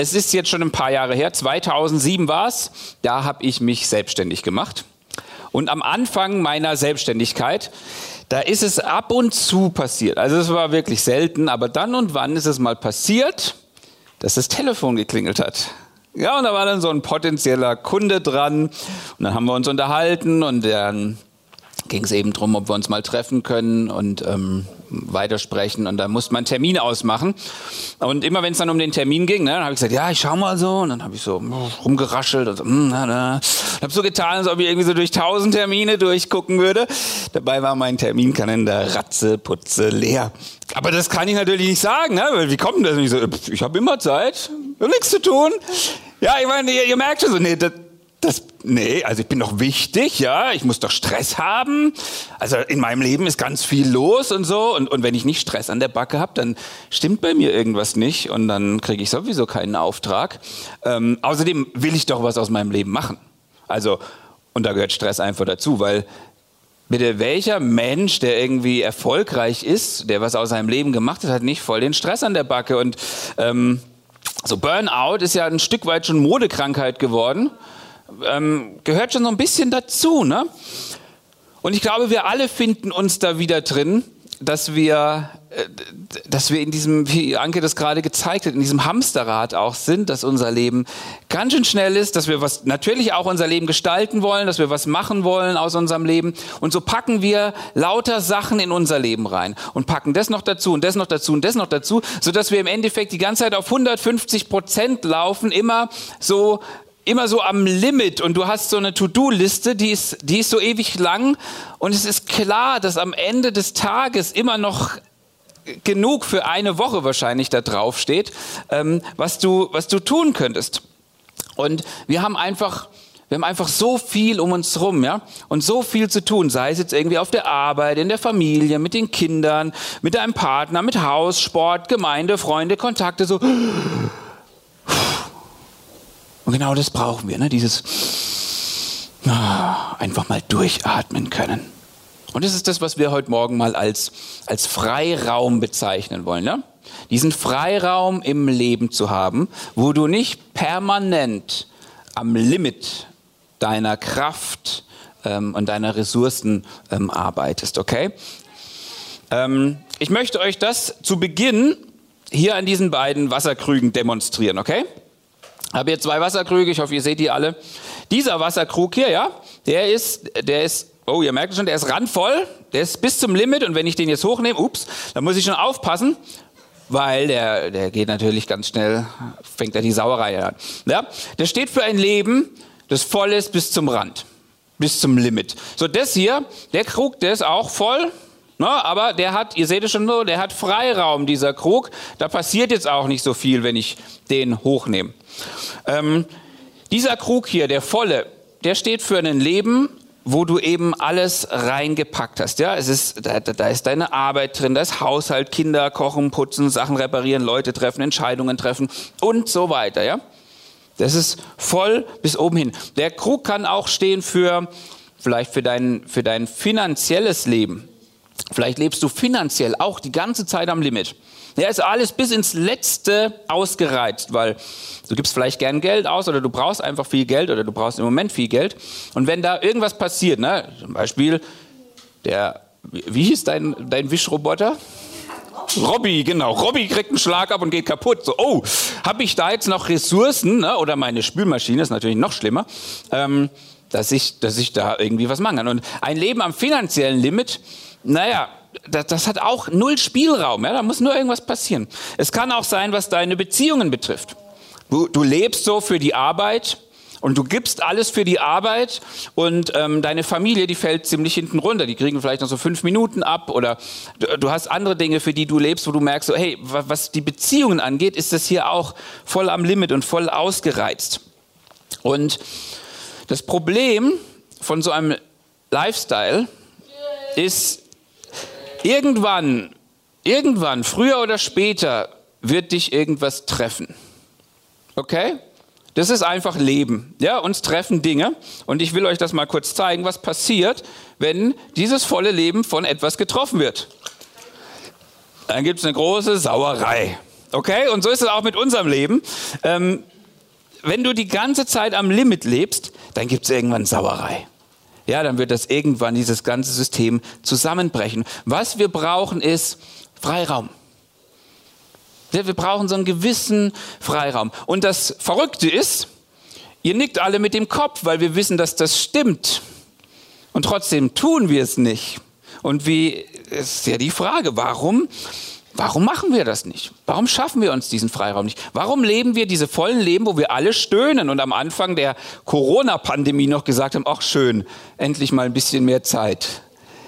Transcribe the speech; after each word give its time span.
es 0.00 0.14
ist 0.14 0.32
jetzt 0.32 0.48
schon 0.48 0.62
ein 0.62 0.70
paar 0.70 0.90
Jahre 0.90 1.14
her, 1.14 1.32
2007 1.32 2.26
war 2.26 2.48
es, 2.48 2.70
da 3.02 3.24
habe 3.24 3.44
ich 3.44 3.60
mich 3.60 3.86
selbstständig 3.86 4.42
gemacht. 4.42 4.84
Und 5.52 5.68
am 5.68 5.82
Anfang 5.82 6.40
meiner 6.40 6.76
Selbstständigkeit, 6.76 7.70
da 8.28 8.40
ist 8.40 8.62
es 8.62 8.78
ab 8.78 9.12
und 9.12 9.34
zu 9.34 9.70
passiert. 9.70 10.16
Also 10.16 10.36
es 10.36 10.48
war 10.48 10.72
wirklich 10.72 11.02
selten, 11.02 11.48
aber 11.48 11.68
dann 11.68 11.94
und 11.94 12.14
wann 12.14 12.36
ist 12.36 12.46
es 12.46 12.58
mal 12.58 12.76
passiert, 12.76 13.56
dass 14.20 14.34
das 14.34 14.48
Telefon 14.48 14.96
geklingelt 14.96 15.40
hat. 15.40 15.70
Ja, 16.14 16.38
und 16.38 16.44
da 16.44 16.52
war 16.52 16.64
dann 16.64 16.80
so 16.80 16.88
ein 16.90 17.02
potenzieller 17.02 17.76
Kunde 17.76 18.20
dran. 18.20 18.66
Und 18.66 19.24
dann 19.24 19.34
haben 19.34 19.44
wir 19.44 19.54
uns 19.54 19.68
unterhalten 19.68 20.42
und 20.42 20.64
dann 20.64 21.18
ging 21.88 22.04
es 22.04 22.12
eben 22.12 22.32
darum, 22.32 22.54
ob 22.54 22.68
wir 22.68 22.74
uns 22.74 22.88
mal 22.88 23.02
treffen 23.02 23.42
können 23.42 23.90
und 23.90 24.24
ähm, 24.26 24.66
weitersprechen. 24.90 25.86
Und 25.86 25.96
da 25.96 26.08
musste 26.08 26.32
man 26.32 26.40
einen 26.40 26.46
Termin 26.46 26.78
ausmachen. 26.78 27.34
Und 27.98 28.24
immer 28.24 28.42
wenn 28.42 28.52
es 28.52 28.58
dann 28.58 28.70
um 28.70 28.78
den 28.78 28.92
Termin 28.92 29.26
ging, 29.26 29.44
ne, 29.44 29.52
dann 29.52 29.62
habe 29.62 29.72
ich 29.72 29.76
gesagt, 29.76 29.92
ja, 29.92 30.10
ich 30.10 30.20
schau 30.20 30.36
mal 30.36 30.56
so. 30.58 30.78
Und 30.78 30.90
dann 30.90 31.02
habe 31.02 31.14
ich 31.14 31.22
so 31.22 31.42
rumgeraschelt 31.84 32.48
und 32.48 32.56
so, 32.56 32.64
mm, 32.64 32.88
na, 32.88 33.06
na. 33.06 33.40
habe 33.82 33.92
so 33.92 34.02
getan, 34.02 34.38
als 34.38 34.48
ob 34.48 34.60
ich 34.60 34.66
irgendwie 34.66 34.86
so 34.86 34.94
durch 34.94 35.10
tausend 35.10 35.54
Termine 35.54 35.98
durchgucken 35.98 36.58
würde. 36.58 36.86
Dabei 37.32 37.62
war 37.62 37.74
mein 37.74 37.96
Terminkalender 37.96 38.94
ratze, 38.94 39.38
putze, 39.38 39.88
leer. 39.88 40.32
Aber 40.74 40.90
das 40.90 41.10
kann 41.10 41.26
ich 41.28 41.34
natürlich 41.34 41.68
nicht 41.68 41.80
sagen, 41.80 42.14
ne? 42.14 42.22
Wie 42.46 42.56
kommt 42.56 42.76
denn 42.76 42.84
das? 42.84 42.92
Und 42.94 43.04
ich 43.04 43.10
so, 43.10 43.52
ich 43.52 43.62
habe 43.62 43.78
immer 43.78 43.98
Zeit, 43.98 44.50
nichts 44.78 45.10
zu 45.10 45.20
tun. 45.20 45.52
Ja, 46.20 46.34
ich 46.40 46.46
meine, 46.46 46.70
ihr, 46.70 46.84
ihr 46.84 46.96
merkt 46.96 47.22
schon 47.22 47.32
so, 47.32 47.38
nee, 47.38 47.56
das, 47.56 47.72
das, 48.20 48.42
nee, 48.62 49.02
also 49.04 49.22
ich 49.22 49.28
bin 49.28 49.38
doch 49.38 49.60
wichtig, 49.60 50.18
ja, 50.18 50.52
ich 50.52 50.62
muss 50.62 50.78
doch 50.78 50.90
Stress 50.90 51.38
haben. 51.38 51.94
Also 52.38 52.56
in 52.56 52.78
meinem 52.78 53.00
Leben 53.00 53.26
ist 53.26 53.38
ganz 53.38 53.64
viel 53.64 53.88
los 53.88 54.30
und 54.30 54.44
so. 54.44 54.76
Und, 54.76 54.90
und 54.90 55.02
wenn 55.02 55.14
ich 55.14 55.24
nicht 55.24 55.40
Stress 55.40 55.70
an 55.70 55.80
der 55.80 55.88
Backe 55.88 56.18
habe, 56.18 56.32
dann 56.34 56.56
stimmt 56.90 57.22
bei 57.22 57.32
mir 57.32 57.52
irgendwas 57.52 57.96
nicht 57.96 58.28
und 58.28 58.46
dann 58.46 58.80
kriege 58.82 59.02
ich 59.02 59.08
sowieso 59.08 59.46
keinen 59.46 59.74
Auftrag. 59.74 60.38
Ähm, 60.84 61.18
außerdem 61.22 61.68
will 61.72 61.94
ich 61.94 62.04
doch 62.04 62.22
was 62.22 62.36
aus 62.36 62.50
meinem 62.50 62.70
Leben 62.70 62.90
machen. 62.90 63.16
Also, 63.68 63.98
und 64.52 64.66
da 64.66 64.74
gehört 64.74 64.92
Stress 64.92 65.18
einfach 65.18 65.46
dazu, 65.46 65.80
weil 65.80 66.04
bitte 66.90 67.18
welcher 67.18 67.58
Mensch, 67.58 68.18
der 68.18 68.38
irgendwie 68.38 68.82
erfolgreich 68.82 69.62
ist, 69.62 70.10
der 70.10 70.20
was 70.20 70.34
aus 70.34 70.50
seinem 70.50 70.68
Leben 70.68 70.92
gemacht 70.92 71.24
hat, 71.24 71.30
hat 71.30 71.42
nicht 71.42 71.62
voll 71.62 71.80
den 71.80 71.94
Stress 71.94 72.22
an 72.22 72.34
der 72.34 72.44
Backe. 72.44 72.76
Und 72.76 72.96
ähm, 73.38 73.80
so 74.44 74.58
Burnout 74.58 75.24
ist 75.24 75.34
ja 75.34 75.46
ein 75.46 75.58
Stück 75.58 75.86
weit 75.86 76.04
schon 76.04 76.18
Modekrankheit 76.18 76.98
geworden 76.98 77.50
ähm, 78.24 78.76
gehört 78.84 79.12
schon 79.12 79.24
so 79.24 79.28
ein 79.28 79.36
bisschen 79.36 79.70
dazu. 79.70 80.24
Ne? 80.24 80.46
Und 81.62 81.74
ich 81.74 81.80
glaube, 81.80 82.10
wir 82.10 82.26
alle 82.26 82.48
finden 82.48 82.92
uns 82.92 83.18
da 83.18 83.38
wieder 83.38 83.60
drin, 83.60 84.04
dass 84.40 84.74
wir, 84.74 85.30
äh, 85.50 85.64
dass 86.26 86.50
wir 86.50 86.60
in 86.60 86.70
diesem, 86.70 87.12
wie 87.12 87.36
Anke 87.36 87.60
das 87.60 87.76
gerade 87.76 88.00
gezeigt 88.00 88.46
hat, 88.46 88.54
in 88.54 88.60
diesem 88.60 88.86
Hamsterrad 88.86 89.54
auch 89.54 89.74
sind, 89.74 90.08
dass 90.08 90.24
unser 90.24 90.50
Leben 90.50 90.86
ganz 91.28 91.52
schön 91.52 91.64
schnell 91.64 91.96
ist, 91.96 92.16
dass 92.16 92.26
wir 92.26 92.40
was, 92.40 92.64
natürlich 92.64 93.12
auch 93.12 93.26
unser 93.26 93.46
Leben 93.46 93.66
gestalten 93.66 94.22
wollen, 94.22 94.46
dass 94.46 94.58
wir 94.58 94.70
was 94.70 94.86
machen 94.86 95.24
wollen 95.24 95.58
aus 95.58 95.74
unserem 95.74 96.06
Leben. 96.06 96.32
Und 96.60 96.72
so 96.72 96.80
packen 96.80 97.20
wir 97.20 97.52
lauter 97.74 98.22
Sachen 98.22 98.60
in 98.60 98.72
unser 98.72 98.98
Leben 98.98 99.26
rein 99.26 99.54
und 99.74 99.86
packen 99.86 100.14
das 100.14 100.30
noch 100.30 100.42
dazu 100.42 100.72
und 100.72 100.84
das 100.84 100.94
noch 100.94 101.06
dazu 101.06 101.34
und 101.34 101.44
das 101.44 101.54
noch 101.54 101.66
dazu, 101.66 102.00
sodass 102.22 102.50
wir 102.50 102.60
im 102.60 102.66
Endeffekt 102.66 103.12
die 103.12 103.18
ganze 103.18 103.44
Zeit 103.44 103.54
auf 103.54 103.66
150 103.66 104.48
Prozent 104.48 105.04
laufen, 105.04 105.52
immer 105.52 105.90
so 106.18 106.60
immer 107.04 107.28
so 107.28 107.40
am 107.42 107.66
Limit 107.66 108.20
und 108.20 108.34
du 108.34 108.46
hast 108.46 108.70
so 108.70 108.76
eine 108.76 108.94
To-Do-Liste, 108.94 109.74
die 109.74 109.90
ist, 109.90 110.18
die 110.22 110.38
ist 110.38 110.50
so 110.50 110.60
ewig 110.60 110.98
lang 110.98 111.36
und 111.78 111.94
es 111.94 112.04
ist 112.04 112.28
klar, 112.28 112.80
dass 112.80 112.98
am 112.98 113.12
Ende 113.12 113.52
des 113.52 113.72
Tages 113.72 114.32
immer 114.32 114.58
noch 114.58 114.98
genug 115.84 116.24
für 116.24 116.46
eine 116.46 116.78
Woche 116.78 117.04
wahrscheinlich 117.04 117.48
da 117.48 117.60
drauf 117.60 117.98
steht, 117.98 118.32
ähm, 118.70 119.02
was, 119.16 119.38
du, 119.38 119.68
was 119.72 119.88
du 119.88 120.00
tun 120.00 120.32
könntest. 120.32 120.82
Und 121.56 121.84
wir 122.06 122.22
haben 122.22 122.36
einfach, 122.36 122.88
wir 123.28 123.36
haben 123.36 123.44
einfach 123.44 123.68
so 123.68 123.98
viel 123.98 124.40
um 124.40 124.52
uns 124.52 124.80
rum, 124.80 125.04
ja, 125.04 125.20
und 125.48 125.62
so 125.62 125.82
viel 125.82 126.08
zu 126.08 126.24
tun, 126.24 126.50
sei 126.50 126.70
es 126.70 126.78
jetzt 126.78 126.92
irgendwie 126.92 127.18
auf 127.18 127.30
der 127.30 127.46
Arbeit, 127.46 127.98
in 127.98 128.08
der 128.08 128.18
Familie, 128.18 128.78
mit 128.78 128.94
den 128.94 129.10
Kindern, 129.10 129.72
mit 130.02 130.14
deinem 130.14 130.32
Partner, 130.32 130.82
mit 130.82 131.00
Haus, 131.00 131.40
Sport, 131.40 131.88
Gemeinde, 131.88 132.38
Freunde, 132.38 132.76
Kontakte, 132.76 133.26
so 133.26 133.40
und 136.44 136.52
genau 136.52 136.74
das 136.74 136.90
brauchen 136.90 137.28
wir, 137.28 137.38
ne? 137.38 137.48
dieses 137.48 139.10
ah, 139.26 139.96
einfach 139.98 140.28
mal 140.28 140.42
durchatmen 140.48 141.30
können. 141.30 141.60
Und 142.32 142.44
das 142.44 142.54
ist 142.54 142.68
das, 142.68 142.80
was 142.80 142.96
wir 142.96 143.10
heute 143.10 143.30
Morgen 143.30 143.56
mal 143.56 143.74
als, 143.74 144.12
als 144.46 144.66
Freiraum 144.66 145.60
bezeichnen 145.60 146.24
wollen. 146.24 146.44
Ne? 146.44 146.62
Diesen 147.10 147.32
Freiraum 147.32 148.22
im 148.22 148.46
Leben 148.48 148.90
zu 148.90 149.10
haben, 149.10 149.48
wo 149.74 149.92
du 149.92 150.06
nicht 150.06 150.54
permanent 150.54 151.66
am 152.14 152.36
Limit 152.36 153.08
deiner 153.58 153.96
Kraft 153.96 154.84
ähm, 155.24 155.54
und 155.54 155.68
deiner 155.68 155.96
Ressourcen 155.96 156.64
ähm, 156.90 157.10
arbeitest, 157.10 157.78
okay? 157.78 158.12
Ähm, 159.30 159.78
ich 159.98 160.10
möchte 160.10 160.40
euch 160.40 160.58
das 160.58 160.96
zu 161.02 161.18
Beginn 161.20 161.76
hier 162.32 162.54
an 162.54 162.64
diesen 162.64 162.90
beiden 162.90 163.30
Wasserkrügen 163.30 163.92
demonstrieren, 163.92 164.58
okay? 164.58 164.84
Habe 165.72 165.90
hier 165.90 166.00
zwei 166.00 166.20
Wasserkrüge, 166.20 166.70
ich 166.70 166.80
hoffe, 166.80 166.94
ihr 166.94 167.02
seht 167.02 167.20
die 167.20 167.30
alle. 167.30 167.56
Dieser 168.10 168.40
Wasserkrug 168.40 168.94
hier, 168.94 169.10
ja, 169.10 169.30
der 169.66 169.92
ist, 169.92 170.30
der 170.42 170.64
ist, 170.64 170.90
oh, 171.06 171.22
ihr 171.22 171.32
merkt 171.32 171.54
schon, 171.54 171.66
der 171.66 171.76
ist 171.76 171.88
randvoll, 171.88 172.46
der 172.72 172.82
ist 172.82 173.00
bis 173.00 173.18
zum 173.18 173.34
Limit 173.34 173.62
und 173.64 173.74
wenn 173.74 173.86
ich 173.86 173.94
den 173.94 174.08
jetzt 174.08 174.24
hochnehme, 174.24 174.58
ups, 174.58 174.86
dann 175.14 175.24
muss 175.24 175.36
ich 175.36 175.44
schon 175.44 175.54
aufpassen, 175.54 176.16
weil 176.88 177.28
der, 177.28 177.70
der 177.70 177.90
geht 177.90 178.08
natürlich 178.08 178.46
ganz 178.48 178.68
schnell, 178.68 179.06
fängt 179.42 179.76
er 179.76 179.82
die 179.82 179.92
Sauerei 179.92 180.42
an. 180.42 180.56
Ja, 180.86 181.06
der 181.38 181.46
steht 181.46 181.70
für 181.70 181.84
ein 181.84 181.98
Leben, 181.98 182.50
das 182.88 183.02
voll 183.02 183.32
ist 183.32 183.52
bis 183.52 183.70
zum 183.70 183.88
Rand, 183.88 184.26
bis 184.78 185.00
zum 185.00 185.16
Limit. 185.16 185.54
So, 185.76 185.86
das 185.86 186.14
hier, 186.14 186.44
der 186.72 186.84
Krug, 186.84 187.20
der 187.20 187.32
ist 187.32 187.44
auch 187.44 187.70
voll, 187.70 188.10
Ne, 188.60 188.68
aber 188.68 189.14
der 189.14 189.32
hat, 189.32 189.56
ihr 189.56 189.66
seht 189.66 189.84
es 189.84 189.90
schon 189.90 190.06
so, 190.06 190.22
der 190.22 190.36
hat 190.36 190.52
Freiraum, 190.52 191.24
dieser 191.24 191.54
Krug. 191.54 191.90
Da 192.18 192.28
passiert 192.28 192.70
jetzt 192.70 192.86
auch 192.86 193.06
nicht 193.06 193.22
so 193.22 193.32
viel, 193.32 193.62
wenn 193.62 193.74
ich 193.74 193.96
den 194.28 194.62
hochnehme. 194.62 195.14
Ähm, 195.86 196.24
dieser 196.90 197.16
Krug 197.16 197.46
hier, 197.46 197.68
der 197.68 197.82
volle, 197.82 198.26
der 198.64 198.74
steht 198.74 199.02
für 199.02 199.18
ein 199.18 199.40
Leben, 199.40 199.88
wo 200.24 200.44
du 200.44 200.58
eben 200.58 200.94
alles 200.94 201.48
reingepackt 201.50 202.40
hast. 202.40 202.58
Ja, 202.58 202.76
es 202.76 202.88
ist, 202.88 203.26
da, 203.26 203.40
da 203.40 203.68
ist 203.68 203.86
deine 203.86 204.12
Arbeit 204.12 204.60
drin, 204.60 204.74
da 204.74 204.80
ist 204.80 205.00
Haushalt, 205.00 205.50
Kinder, 205.50 205.90
Kochen, 205.90 206.30
Putzen, 206.30 206.70
Sachen 206.70 206.96
reparieren, 206.96 207.42
Leute 207.42 207.72
treffen, 207.72 208.02
Entscheidungen 208.02 208.56
treffen 208.56 208.88
und 209.20 209.48
so 209.48 209.70
weiter. 209.70 210.02
Ja, 210.02 210.20
das 210.98 211.14
ist 211.14 211.38
voll 211.56 212.06
bis 212.22 212.36
oben 212.36 212.56
hin. 212.56 212.72
Der 212.96 213.10
Krug 213.10 213.44
kann 213.44 213.64
auch 213.64 213.88
stehen 213.88 214.22
für 214.22 214.68
vielleicht 215.20 215.52
für 215.52 215.62
dein, 215.62 216.02
für 216.06 216.22
dein 216.22 216.46
finanzielles 216.46 217.46
Leben. 217.46 217.88
Vielleicht 218.52 218.78
lebst 218.78 219.02
du 219.02 219.08
finanziell 219.08 219.74
auch 219.78 220.00
die 220.00 220.12
ganze 220.12 220.46
Zeit 220.46 220.68
am 220.68 220.82
Limit. 220.82 221.14
Ja, 221.56 221.68
ist 221.68 221.82
alles 221.82 222.12
bis 222.12 222.30
ins 222.30 222.54
Letzte 222.54 223.40
ausgereizt, 223.48 224.32
weil 224.32 224.56
du 225.08 225.14
gibst 225.14 225.34
vielleicht 225.34 225.58
gern 225.58 225.80
Geld 225.80 226.06
aus 226.06 226.28
oder 226.28 226.40
du 226.40 226.48
brauchst 226.48 226.82
einfach 226.82 227.06
viel 227.06 227.24
Geld 227.24 227.50
oder 227.50 227.64
du 227.64 227.72
brauchst 227.72 227.98
im 227.98 228.04
Moment 228.04 228.32
viel 228.32 228.48
Geld. 228.48 228.76
Und 229.14 229.26
wenn 229.26 229.42
da 229.42 229.60
irgendwas 229.60 229.96
passiert, 229.96 230.38
ne, 230.38 230.72
zum 230.78 230.92
Beispiel 230.92 231.40
der, 232.24 232.60
wie 232.82 233.24
hieß 233.24 233.44
dein, 233.44 233.74
dein 233.88 234.10
Wischroboter? 234.10 234.76
Robby, 235.76 236.24
genau. 236.24 236.52
Robby 236.52 236.88
kriegt 236.88 237.10
einen 237.10 237.18
Schlag 237.18 237.52
ab 237.52 237.62
und 237.62 237.70
geht 237.70 237.86
kaputt. 237.86 238.24
So, 238.24 238.34
oh, 238.38 238.62
habe 239.04 239.22
ich 239.22 239.36
da 239.36 239.50
jetzt 239.50 239.68
noch 239.68 239.88
Ressourcen? 239.88 240.58
Ne? 240.60 240.76
Oder 240.76 240.96
meine 240.96 241.22
Spülmaschine 241.22 241.82
ist 241.82 241.90
natürlich 241.90 242.16
noch 242.16 242.32
schlimmer. 242.32 242.66
Ähm, 243.12 243.50
dass 243.90 244.12
ich, 244.12 244.38
dass 244.38 244.56
ich 244.56 244.72
da 244.72 244.96
irgendwie 244.98 245.28
was 245.28 245.40
machen 245.40 245.56
kann. 245.56 245.68
Und 245.68 245.82
ein 246.00 246.16
Leben 246.16 246.40
am 246.40 246.52
finanziellen 246.52 247.18
Limit, 247.18 247.60
naja, 248.02 248.48
das, 248.88 249.06
das 249.06 249.26
hat 249.26 249.40
auch 249.40 249.68
null 249.68 249.98
Spielraum. 249.98 250.64
Ja? 250.64 250.72
Da 250.72 250.82
muss 250.82 251.00
nur 251.00 251.14
irgendwas 251.14 251.44
passieren. 251.44 251.88
Es 252.16 252.32
kann 252.32 252.52
auch 252.52 252.64
sein, 252.64 252.92
was 252.92 253.08
deine 253.08 253.36
Beziehungen 253.36 253.90
betrifft. 253.90 254.36
Du, 254.90 255.08
du 255.08 255.22
lebst 255.22 255.64
so 255.64 255.80
für 255.80 255.98
die 255.98 256.14
Arbeit 256.14 256.78
und 257.20 257.36
du 257.36 257.44
gibst 257.44 257.82
alles 257.82 258.10
für 258.10 258.24
die 258.24 258.40
Arbeit 258.40 259.00
und 259.34 259.72
ähm, 259.74 260.02
deine 260.02 260.22
Familie, 260.22 260.66
die 260.66 260.74
fällt 260.74 261.06
ziemlich 261.06 261.34
hinten 261.34 261.58
runter. 261.58 261.86
Die 261.86 261.94
kriegen 261.94 262.20
vielleicht 262.20 262.40
noch 262.40 262.48
so 262.48 262.56
fünf 262.56 262.82
Minuten 262.82 263.22
ab 263.22 263.50
oder 263.50 263.78
du, 264.18 264.38
du 264.38 264.50
hast 264.50 264.68
andere 264.68 264.96
Dinge, 264.96 265.20
für 265.20 265.34
die 265.34 265.46
du 265.46 265.58
lebst, 265.58 265.86
wo 265.86 265.92
du 265.92 266.00
merkst, 266.00 266.28
so, 266.28 266.34
hey, 266.34 266.56
was 266.60 267.12
die 267.12 267.20
Beziehungen 267.20 267.78
angeht, 267.78 268.16
ist 268.16 268.32
das 268.32 268.46
hier 268.46 268.70
auch 268.70 268.94
voll 269.24 269.50
am 269.50 269.64
Limit 269.64 269.92
und 269.92 270.04
voll 270.04 270.28
ausgereizt. 270.28 271.20
Und 272.02 272.38
das 273.28 273.42
Problem 273.42 274.14
von 274.60 274.82
so 274.82 274.90
einem 274.90 275.16
Lifestyle 275.70 276.48
ist, 277.36 277.79
irgendwann, 278.82 279.74
irgendwann, 280.24 280.84
früher 280.84 281.20
oder 281.20 281.38
später, 281.38 282.08
wird 282.42 282.72
dich 282.72 282.92
irgendwas 282.92 283.46
treffen. 283.46 283.94
Okay? 284.96 285.38
Das 285.94 286.08
ist 286.08 286.22
einfach 286.22 286.56
Leben. 286.56 287.14
Ja, 287.20 287.38
uns 287.38 287.62
treffen 287.62 288.00
Dinge. 288.00 288.34
Und 288.66 288.80
ich 288.80 288.94
will 288.94 289.06
euch 289.06 289.18
das 289.18 289.32
mal 289.32 289.46
kurz 289.46 289.74
zeigen, 289.74 290.04
was 290.04 290.22
passiert, 290.22 290.82
wenn 291.18 291.54
dieses 291.76 292.04
volle 292.04 292.30
Leben 292.30 292.64
von 292.64 292.84
etwas 292.84 293.18
getroffen 293.18 293.58
wird. 293.58 293.88
Dann 295.48 295.64
gibt 295.64 295.80
es 295.80 295.84
eine 295.84 295.94
große 295.94 296.38
Sauerei. 296.38 297.18
okay? 297.52 297.88
Und 297.88 298.02
so 298.02 298.10
ist 298.10 298.22
es 298.22 298.28
auch 298.28 298.42
mit 298.42 298.56
unserem 298.56 298.86
Leben. 298.86 299.20
Ähm, 299.64 300.04
wenn 300.82 301.02
du 301.02 301.12
die 301.12 301.26
ganze 301.28 301.66
Zeit 301.66 301.94
am 301.94 302.10
Limit 302.10 302.44
lebst, 302.44 302.92
dann 303.14 303.26
gibt 303.26 303.44
es 303.44 303.50
irgendwann 303.50 303.84
Sauerei. 303.84 304.46
Ja, 305.10 305.24
dann 305.24 305.38
wird 305.38 305.50
das 305.50 305.66
irgendwann 305.66 306.14
dieses 306.14 306.44
ganze 306.44 306.70
System 306.72 307.20
zusammenbrechen. 307.42 308.24
Was 308.44 308.78
wir 308.78 308.86
brauchen 308.86 309.40
ist 309.40 309.78
Freiraum. 310.14 310.68
Wir 312.30 312.44
brauchen 312.44 312.86
so 312.86 312.94
einen 312.94 313.04
gewissen 313.04 313.72
Freiraum. 313.98 314.52
Und 314.66 314.84
das 314.84 315.16
Verrückte 315.18 315.68
ist, 315.68 316.06
ihr 316.84 316.94
nickt 316.94 317.18
alle 317.18 317.40
mit 317.40 317.54
dem 317.54 317.68
Kopf, 317.68 318.04
weil 318.04 318.20
wir 318.20 318.36
wissen, 318.36 318.56
dass 318.56 318.76
das 318.76 319.02
stimmt. 319.02 319.62
Und 320.52 320.64
trotzdem 320.64 321.12
tun 321.12 321.48
wir 321.48 321.64
es 321.64 321.76
nicht. 321.76 322.20
Und 322.62 322.86
wie 322.86 323.26
ist 323.50 323.88
ja 323.88 323.98
die 323.98 324.10
Frage, 324.10 324.56
warum 324.56 325.08
Warum 325.80 326.04
machen 326.04 326.34
wir 326.34 326.44
das 326.44 326.66
nicht? 326.66 326.92
Warum 327.06 327.26
schaffen 327.26 327.62
wir 327.62 327.72
uns 327.72 327.88
diesen 327.88 328.10
Freiraum 328.10 328.44
nicht? 328.44 328.60
Warum 328.74 329.02
leben 329.02 329.34
wir 329.34 329.46
diese 329.46 329.66
vollen 329.66 329.98
Leben, 329.98 330.26
wo 330.26 330.36
wir 330.36 330.50
alle 330.50 330.74
stöhnen 330.74 331.30
und 331.30 331.40
am 331.40 331.54
Anfang 331.54 331.96
der 331.96 332.16
Corona-Pandemie 332.44 333.46
noch 333.46 333.64
gesagt 333.64 333.94
haben, 333.94 334.04
ach 334.06 334.20
schön, 334.20 334.66
endlich 334.98 335.32
mal 335.32 335.46
ein 335.46 335.54
bisschen 335.54 335.86
mehr 335.86 336.02
Zeit. 336.02 336.60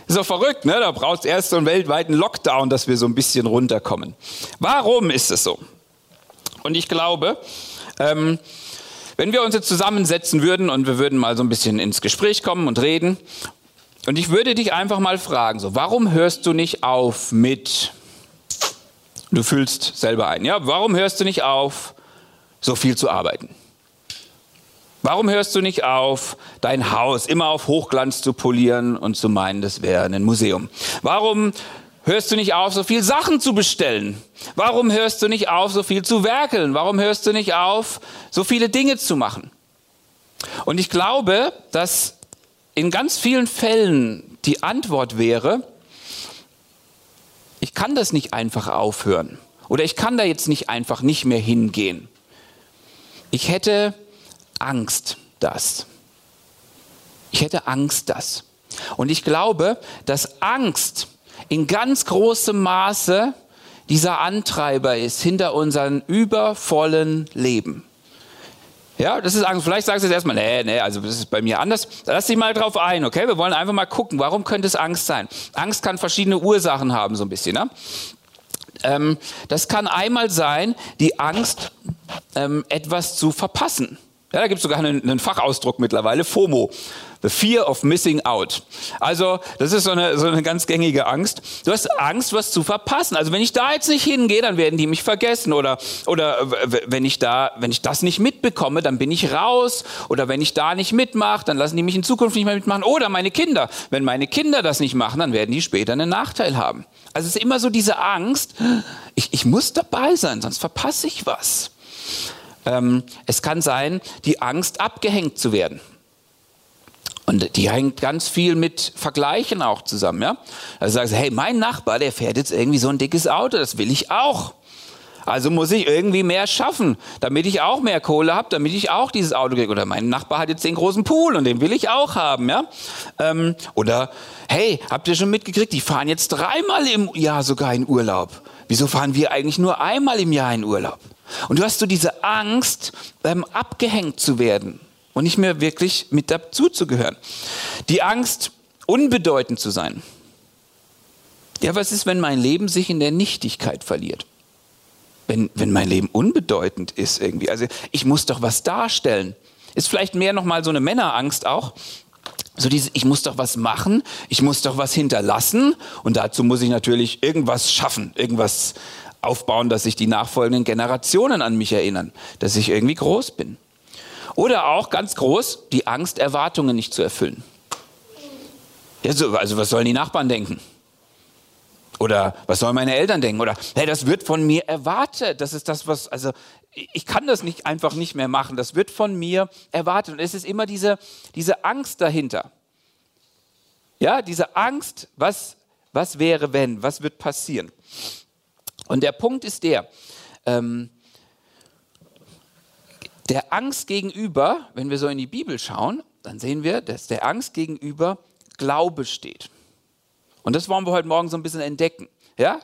Ist 0.09 0.17
doch 0.17 0.25
verrückt, 0.25 0.65
ne? 0.65 0.81
Da 0.81 0.91
braucht 0.91 1.19
es 1.19 1.25
erst 1.27 1.51
so 1.51 1.59
einen 1.59 1.67
weltweiten 1.67 2.15
Lockdown, 2.15 2.71
dass 2.71 2.89
wir 2.89 2.97
so 2.97 3.05
ein 3.05 3.15
bisschen 3.15 3.45
runterkommen. 3.45 4.15
Warum 4.59 5.11
ist 5.11 5.31
es 5.31 5.45
so? 5.45 5.59
Und 6.63 6.75
ich 6.75 6.89
glaube, 6.89 7.37
ähm, 7.99 8.39
wenn 9.19 9.35
wir 9.35 9.43
uns 9.43 9.55
jetzt 9.55 9.69
zusammensetzen 9.69 10.41
würden 10.41 10.71
und 10.71 10.87
wir 10.87 10.97
würden 10.97 11.19
mal 11.19 11.37
so 11.37 11.43
ein 11.43 11.51
bisschen 11.51 11.79
ins 11.79 12.01
Gespräch 12.01 12.43
kommen 12.43 12.67
und 12.69 12.81
reden, 12.81 13.19
und 14.07 14.19
ich 14.19 14.31
würde 14.31 14.55
dich 14.55 14.73
einfach 14.73 14.99
mal 14.99 15.19
fragen, 15.19 15.61
so, 15.61 15.75
warum 15.75 16.11
hörst 16.11 16.47
du 16.47 16.55
nicht 16.55 16.83
auf 16.83 17.33
mit 17.33 17.93
Du 19.33 19.43
fühlst 19.43 19.97
selber 19.97 20.29
ein. 20.29 20.45
Ja, 20.45 20.67
warum 20.67 20.95
hörst 20.95 21.19
du 21.19 21.25
nicht 21.25 21.43
auf, 21.43 21.95
so 22.61 22.77
viel 22.77 22.99
zu 22.99 23.11
arbeiten? 23.11 23.49
Warum 25.01 25.29
hörst 25.31 25.55
du 25.57 25.63
nicht 25.63 25.85
auf, 25.85 26.37
dein 26.61 26.93
Haus 26.93 27.27
immer 27.27 27.49
auf 27.49 27.67
Hochglanz 27.67 28.21
zu 28.21 28.35
polieren 28.35 28.97
und 28.97 29.17
zu 29.17 29.31
meinen, 29.31 29.63
das 29.63 29.81
wäre 29.81 30.05
ein 30.05 30.23
Museum? 30.23 30.69
Warum 31.01 31.53
hörst 32.05 32.31
du 32.31 32.37
nicht 32.37 32.53
auf, 32.53 32.75
so 32.75 32.85
viel 32.85 33.03
Sachen 33.03 33.41
zu 33.41 33.55
bestellen? 33.55 34.23
Warum 34.55 34.93
hörst 34.93 35.23
du 35.23 35.29
nicht 35.29 35.49
auf, 35.49 35.73
so 35.73 35.83
viel 35.83 36.05
zu 36.05 36.25
werkeln? 36.25 36.75
Warum 36.75 37.01
hörst 37.01 37.27
du 37.27 37.33
nicht 37.33 37.55
auf, 37.55 38.01
so 38.31 38.45
viele 38.45 38.69
Dinge 38.69 38.99
zu 38.99 39.17
machen? 39.17 39.51
Und 40.67 40.79
ich 40.79 40.91
glaube, 40.91 41.55
dass 41.73 42.19
in 42.75 42.91
ganz 42.91 43.19
vielen 43.19 43.47
Fällen 43.47 44.39
die 44.45 44.63
Antwort 44.63 45.17
wäre, 45.17 45.63
ich 47.73 47.81
kann 47.81 47.95
das 47.95 48.13
nicht 48.13 48.35
einfach 48.35 48.69
aufhören. 48.69 49.39
Oder 49.69 49.83
ich 49.83 49.97
kann 49.97 50.19
da 50.19 50.25
jetzt 50.25 50.47
nicht 50.47 50.69
einfach 50.69 51.01
nicht 51.01 51.25
mehr 51.25 51.39
hingehen. 51.39 52.09
Ich 53.31 53.49
hätte 53.49 53.95
Angst, 54.59 55.17
das. 55.41 55.87
Ich 57.31 57.41
hätte 57.41 57.67
Angst, 57.67 58.11
das. 58.11 58.45
Und 58.99 59.11
ich 59.11 59.25
glaube, 59.25 59.79
dass 60.05 60.43
Angst 60.43 61.09
in 61.49 61.67
ganz 61.67 62.05
großem 62.05 62.61
Maße 62.61 63.33
dieser 63.89 64.21
Antreiber 64.21 64.99
ist 64.99 65.23
hinter 65.23 65.55
unserem 65.55 66.03
übervollen 66.07 67.25
Leben. 67.33 67.85
Ja, 68.99 69.21
das 69.21 69.35
ist 69.35 69.43
Angst. 69.43 69.65
Vielleicht 69.65 69.87
sagst 69.87 70.03
du 70.03 70.07
jetzt 70.07 70.15
erstmal, 70.15 70.37
nee, 70.37 70.63
nee, 70.65 70.81
also 70.81 71.01
das 71.01 71.17
ist 71.17 71.27
bei 71.31 71.43
mir 71.43 71.61
anders. 71.61 71.89
Lass 72.07 72.27
dich 72.27 72.37
mal 72.37 72.55
drauf 72.55 72.77
ein, 72.77 73.05
okay? 73.05 73.27
Wir 73.27 73.39
wollen 73.39 73.53
einfach 73.53 73.73
mal 73.73 73.87
gucken, 73.87 74.19
warum 74.19 74.45
könnte 74.45 74.67
es 74.67 74.77
Angst 74.77 75.07
sein? 75.07 75.29
Angst 75.55 75.83
kann 75.83 75.99
verschiedene 75.99 76.39
Ursachen 76.39 76.93
haben, 76.93 77.17
so 77.17 77.25
ein 77.25 77.29
bisschen. 77.29 77.55
Ne? 77.55 77.71
Ähm, 78.83 79.19
das 79.49 79.69
kann 79.69 79.87
einmal 79.87 80.31
sein, 80.31 80.75
die 81.01 81.19
Angst, 81.19 81.73
ähm, 82.35 82.65
etwas 82.69 83.17
zu 83.17 83.33
verpassen. 83.33 83.99
Ja, 84.33 84.41
da 84.41 84.47
gibt 84.47 84.59
es 84.59 84.63
sogar 84.63 84.79
einen, 84.79 85.03
einen 85.03 85.19
Fachausdruck 85.19 85.79
mittlerweile, 85.79 86.25
FOMO. 86.25 86.71
The 87.23 87.29
Fear 87.29 87.69
of 87.69 87.85
Missing 87.85 88.25
Out. 88.25 88.63
Also, 88.99 89.39
das 89.59 89.73
ist 89.73 89.85
so 89.85 89.93
eine, 89.93 90.19
so 90.19 90.27
eine 90.27 90.43
ganz 90.43 90.67
gängige 90.67 91.07
Angst. 91.07 91.43
Du 91.65 91.71
hast 91.71 91.87
Angst, 91.99 92.33
was 92.33 92.51
zu 92.51 92.63
verpassen. 92.65 93.17
Also, 93.17 93.31
wenn 93.31 93.43
ich 93.43 93.53
da 93.53 93.73
jetzt 93.73 93.89
nicht 93.89 94.03
hingehe, 94.03 94.43
dann 94.43 94.57
werden 94.57 94.77
die 94.77 94.89
mich 94.89 95.03
vergessen. 95.03 95.53
Oder, 95.53 95.79
oder 96.07 96.51
wenn 96.87 97.05
ich 97.05 97.19
da, 97.19 97.53
wenn 97.59 97.71
ich 97.71 97.81
das 97.81 98.03
nicht 98.03 98.19
mitbekomme, 98.19 98.83
dann 98.83 98.99
bin 98.99 99.11
ich 99.11 99.33
raus. 99.33 99.85
Oder 100.09 100.27
wenn 100.27 100.41
ich 100.41 100.53
da 100.53 100.75
nicht 100.75 100.93
mitmache, 100.93 101.45
dann 101.45 101.57
lassen 101.57 101.77
die 101.77 101.85
mich 101.85 101.95
in 101.95 102.03
Zukunft 102.03 102.35
nicht 102.35 102.45
mehr 102.45 102.57
mitmachen. 102.57 102.83
Oder 102.83 103.09
meine 103.09 103.31
Kinder. 103.31 103.71
Wenn 103.91 104.03
meine 104.03 104.27
Kinder 104.27 104.63
das 104.63 104.81
nicht 104.81 104.95
machen, 104.95 105.21
dann 105.21 105.33
werden 105.33 105.53
die 105.53 105.63
später 105.63 105.93
einen 105.93 106.09
Nachteil 106.09 106.57
haben. 106.57 106.87
Also, 107.15 107.29
es 107.29 107.37
ist 107.37 107.43
immer 107.43 107.61
so 107.61 107.71
diese 107.71 107.99
Angst, 107.99 108.55
ich, 109.15 109.33
ich 109.33 109.45
muss 109.45 109.73
dabei 109.73 110.17
sein, 110.17 110.43
sonst 110.43 110.59
verpasse 110.59 111.07
ich 111.07 111.25
was. 111.25 111.71
Ähm, 112.65 113.03
es 113.27 113.43
kann 113.43 113.61
sein, 113.61 114.01
die 114.25 114.41
Angst, 114.41 114.81
abgehängt 114.81 115.39
zu 115.39 115.53
werden. 115.53 115.81
Und 117.27 117.57
die 117.57 117.71
hängt 117.71 118.01
ganz 118.01 118.29
viel 118.29 118.57
mit 118.57 118.93
Vergleichen 118.97 119.63
auch 119.63 119.83
zusammen, 119.83 120.23
ja. 120.23 120.37
Also 120.81 120.95
sagst 120.95 121.13
du, 121.13 121.17
hey, 121.17 121.31
mein 121.31 121.59
Nachbar, 121.59 121.99
der 121.99 122.13
fährt 122.13 122.37
jetzt 122.37 122.51
irgendwie 122.51 122.79
so 122.79 122.89
ein 122.89 122.99
dickes 122.99 123.29
Auto, 123.29 123.59
das 123.59 123.79
will 123.79 123.91
ich 123.91 124.11
auch. 124.11 124.55
Also 125.25 125.51
muss 125.51 125.71
ich 125.71 125.87
irgendwie 125.87 126.25
mehr 126.25 126.47
schaffen, 126.49 126.97
damit 127.21 127.47
ich 127.47 127.61
auch 127.61 127.81
mehr 127.81 128.01
Kohle 128.01 128.35
habe, 128.35 128.49
damit 128.51 128.75
ich 128.75 128.91
auch 128.91 129.13
dieses 129.13 129.33
Auto 129.33 129.55
kriege. 129.55 129.71
Oder 129.71 129.87
mein 129.87 130.09
Nachbar 130.09 130.41
hat 130.41 130.49
jetzt 130.49 130.65
den 130.65 130.75
großen 130.75 131.05
Pool 131.05 131.37
und 131.37 131.45
den 131.45 131.61
will 131.61 131.73
ich 131.73 131.89
auch 131.89 132.17
haben, 132.17 132.49
ja. 132.49 132.65
Ähm, 133.21 133.55
oder 133.75 134.11
hey, 134.49 134.81
habt 134.91 135.07
ihr 135.07 135.15
schon 135.15 135.31
mitgekriegt, 135.31 135.73
die 135.73 135.81
fahren 135.81 136.09
jetzt 136.09 136.29
dreimal 136.29 136.87
im 136.89 137.09
Jahr 137.15 137.45
sogar 137.45 137.73
in 137.73 137.89
Urlaub. 137.89 138.31
Wieso 138.67 138.87
fahren 138.87 139.15
wir 139.15 139.31
eigentlich 139.31 139.59
nur 139.59 139.81
einmal 139.81 140.19
im 140.19 140.33
Jahr 140.33 140.53
in 140.55 140.65
Urlaub? 140.65 140.99
Und 141.49 141.59
du 141.59 141.63
hast 141.63 141.79
so 141.79 141.87
diese 141.87 142.25
Angst, 142.25 142.93
ähm, 143.25 143.45
abgehängt 143.53 144.19
zu 144.19 144.39
werden 144.39 144.81
und 145.15 145.25
nicht 145.25 145.39
mehr 145.39 145.61
wirklich 145.61 146.07
mit 146.11 146.31
dazu 146.31 146.69
zu 146.69 146.87
gehören. 146.87 147.17
Die 147.89 148.03
Angst, 148.03 148.53
unbedeutend 148.87 149.61
zu 149.61 149.71
sein. 149.71 150.03
Ja, 151.61 151.75
was 151.75 151.93
ist, 151.93 152.07
wenn 152.07 152.21
mein 152.21 152.39
Leben 152.39 152.69
sich 152.69 152.91
in 152.91 153.01
der 153.01 153.13
Nichtigkeit 153.13 153.85
verliert? 153.85 154.27
Wenn, 155.29 155.51
wenn 155.55 155.71
mein 155.71 155.89
Leben 155.89 156.09
unbedeutend 156.11 156.91
ist 156.93 157.21
irgendwie. 157.21 157.49
Also 157.49 157.67
ich 157.93 158.05
muss 158.05 158.27
doch 158.27 158.43
was 158.43 158.65
darstellen. 158.65 159.37
Ist 159.75 159.89
vielleicht 159.89 160.15
mehr 160.15 160.33
nochmal 160.33 160.65
so 160.65 160.71
eine 160.71 160.81
Männerangst 160.81 161.47
auch. 161.47 161.75
So 162.57 162.69
dieses, 162.69 162.91
ich 162.93 163.05
muss 163.05 163.23
doch 163.23 163.39
was 163.39 163.57
machen, 163.57 164.03
ich 164.29 164.43
muss 164.43 164.61
doch 164.61 164.77
was 164.77 164.93
hinterlassen 164.93 165.75
und 166.03 166.19
dazu 166.19 166.45
muss 166.45 166.61
ich 166.61 166.69
natürlich 166.69 167.23
irgendwas 167.23 167.73
schaffen, 167.73 168.13
irgendwas 168.15 168.75
aufbauen, 169.23 169.71
dass 169.71 169.85
sich 169.85 169.97
die 169.97 170.07
nachfolgenden 170.07 170.65
Generationen 170.65 171.41
an 171.41 171.57
mich 171.57 171.73
erinnern, 171.73 172.13
dass 172.41 172.57
ich 172.57 172.69
irgendwie 172.69 172.97
groß 172.97 173.31
bin. 173.33 173.57
Oder 174.35 174.67
auch 174.67 174.91
ganz 174.91 175.15
groß, 175.15 175.69
die 175.71 175.87
Angst, 175.87 176.19
Erwartungen 176.19 176.75
nicht 176.75 176.95
zu 176.95 177.03
erfüllen. 177.03 177.43
Ja, 179.03 179.13
so, 179.13 179.37
also 179.37 179.57
was 179.57 179.71
sollen 179.71 179.85
die 179.85 179.93
Nachbarn 179.93 180.29
denken? 180.29 180.61
Oder 181.99 182.35
was 182.47 182.61
sollen 182.61 182.75
meine 182.75 182.97
Eltern 182.97 183.21
denken? 183.21 183.41
Oder 183.41 183.57
hey, 183.75 183.87
das 183.87 184.07
wird 184.07 184.23
von 184.23 184.47
mir 184.47 184.69
erwartet. 184.69 185.41
Das 185.41 185.53
ist 185.53 185.69
das, 185.69 185.87
was, 185.87 186.09
also 186.09 186.33
ich 186.73 187.07
kann 187.07 187.27
das 187.27 187.43
nicht 187.43 187.67
einfach 187.67 187.95
nicht 187.95 188.15
mehr 188.15 188.29
machen. 188.29 188.57
Das 188.57 188.75
wird 188.75 188.91
von 188.91 189.15
mir 189.15 189.49
erwartet. 189.71 190.15
Und 190.15 190.21
es 190.21 190.35
ist 190.35 190.45
immer 190.45 190.67
diese, 190.67 190.99
diese 191.35 191.65
Angst 191.65 192.01
dahinter. 192.01 192.51
Ja, 193.99 194.23
diese 194.23 194.57
Angst, 194.57 195.09
was, 195.17 195.57
was 195.93 196.19
wäre, 196.19 196.53
wenn, 196.53 196.83
was 196.83 197.03
wird 197.03 197.19
passieren? 197.19 197.71
Und 198.89 199.03
der 199.03 199.13
Punkt 199.13 199.45
ist 199.45 199.63
der, 199.63 199.89
ähm, 200.45 200.91
der 203.33 203.51
Angst 203.51 203.87
gegenüber, 203.87 204.69
wenn 204.75 204.91
wir 204.91 204.99
so 204.99 205.09
in 205.09 205.17
die 205.17 205.27
Bibel 205.27 205.59
schauen, 205.59 206.03
dann 206.23 206.39
sehen 206.39 206.65
wir, 206.65 206.83
dass 206.83 207.07
der 207.07 207.25
Angst 207.25 207.55
gegenüber 207.55 208.19
Glaube 208.59 209.07
steht. 209.07 209.49
Und 210.43 210.55
das 210.55 210.69
wollen 210.69 210.85
wir 210.85 210.93
heute 210.93 211.09
Morgen 211.09 211.31
so 211.31 211.39
ein 211.39 211.43
bisschen 211.43 211.63
entdecken. 211.63 212.11
Ja? 212.37 212.61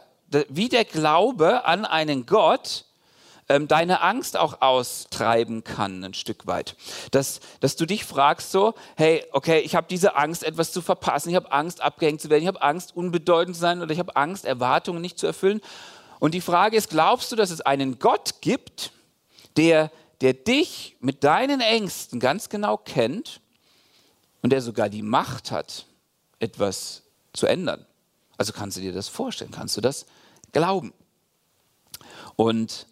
Wie 0.50 0.68
der 0.68 0.84
Glaube 0.84 1.64
an 1.64 1.86
einen 1.86 2.26
Gott 2.26 2.84
ähm, 3.48 3.66
deine 3.66 4.02
Angst 4.02 4.36
auch 4.36 4.60
austreiben 4.60 5.64
kann, 5.64 6.04
ein 6.04 6.12
Stück 6.12 6.46
weit. 6.46 6.76
Dass, 7.12 7.40
dass 7.60 7.76
du 7.76 7.86
dich 7.86 8.04
fragst 8.04 8.52
so, 8.52 8.74
hey, 8.94 9.24
okay, 9.32 9.60
ich 9.60 9.74
habe 9.74 9.86
diese 9.88 10.16
Angst, 10.16 10.44
etwas 10.44 10.70
zu 10.70 10.82
verpassen, 10.82 11.30
ich 11.30 11.36
habe 11.36 11.50
Angst, 11.50 11.80
abgehängt 11.80 12.20
zu 12.20 12.28
werden, 12.28 12.42
ich 12.42 12.48
habe 12.48 12.60
Angst, 12.60 12.94
unbedeutend 12.94 13.56
zu 13.56 13.62
sein 13.62 13.80
oder 13.80 13.92
ich 13.92 13.98
habe 13.98 14.16
Angst, 14.16 14.44
Erwartungen 14.44 15.00
nicht 15.00 15.18
zu 15.18 15.26
erfüllen. 15.26 15.62
Und 16.18 16.34
die 16.34 16.42
Frage 16.42 16.76
ist, 16.76 16.90
glaubst 16.90 17.32
du, 17.32 17.36
dass 17.36 17.48
es 17.48 17.62
einen 17.62 17.98
Gott 17.98 18.42
gibt, 18.42 18.92
der 19.56 19.90
der 20.20 20.34
dich 20.34 20.96
mit 21.00 21.24
deinen 21.24 21.60
Ängsten 21.60 22.20
ganz 22.20 22.48
genau 22.48 22.76
kennt 22.76 23.40
und 24.42 24.50
der 24.50 24.62
sogar 24.62 24.88
die 24.88 25.02
Macht 25.02 25.50
hat, 25.50 25.86
etwas 26.38 27.02
zu 27.32 27.46
ändern. 27.46 27.86
Also 28.36 28.52
kannst 28.52 28.76
du 28.76 28.80
dir 28.80 28.92
das 28.92 29.08
vorstellen, 29.08 29.50
kannst 29.50 29.76
du 29.76 29.80
das 29.80 30.06
glauben. 30.52 30.92
Und 32.36 32.86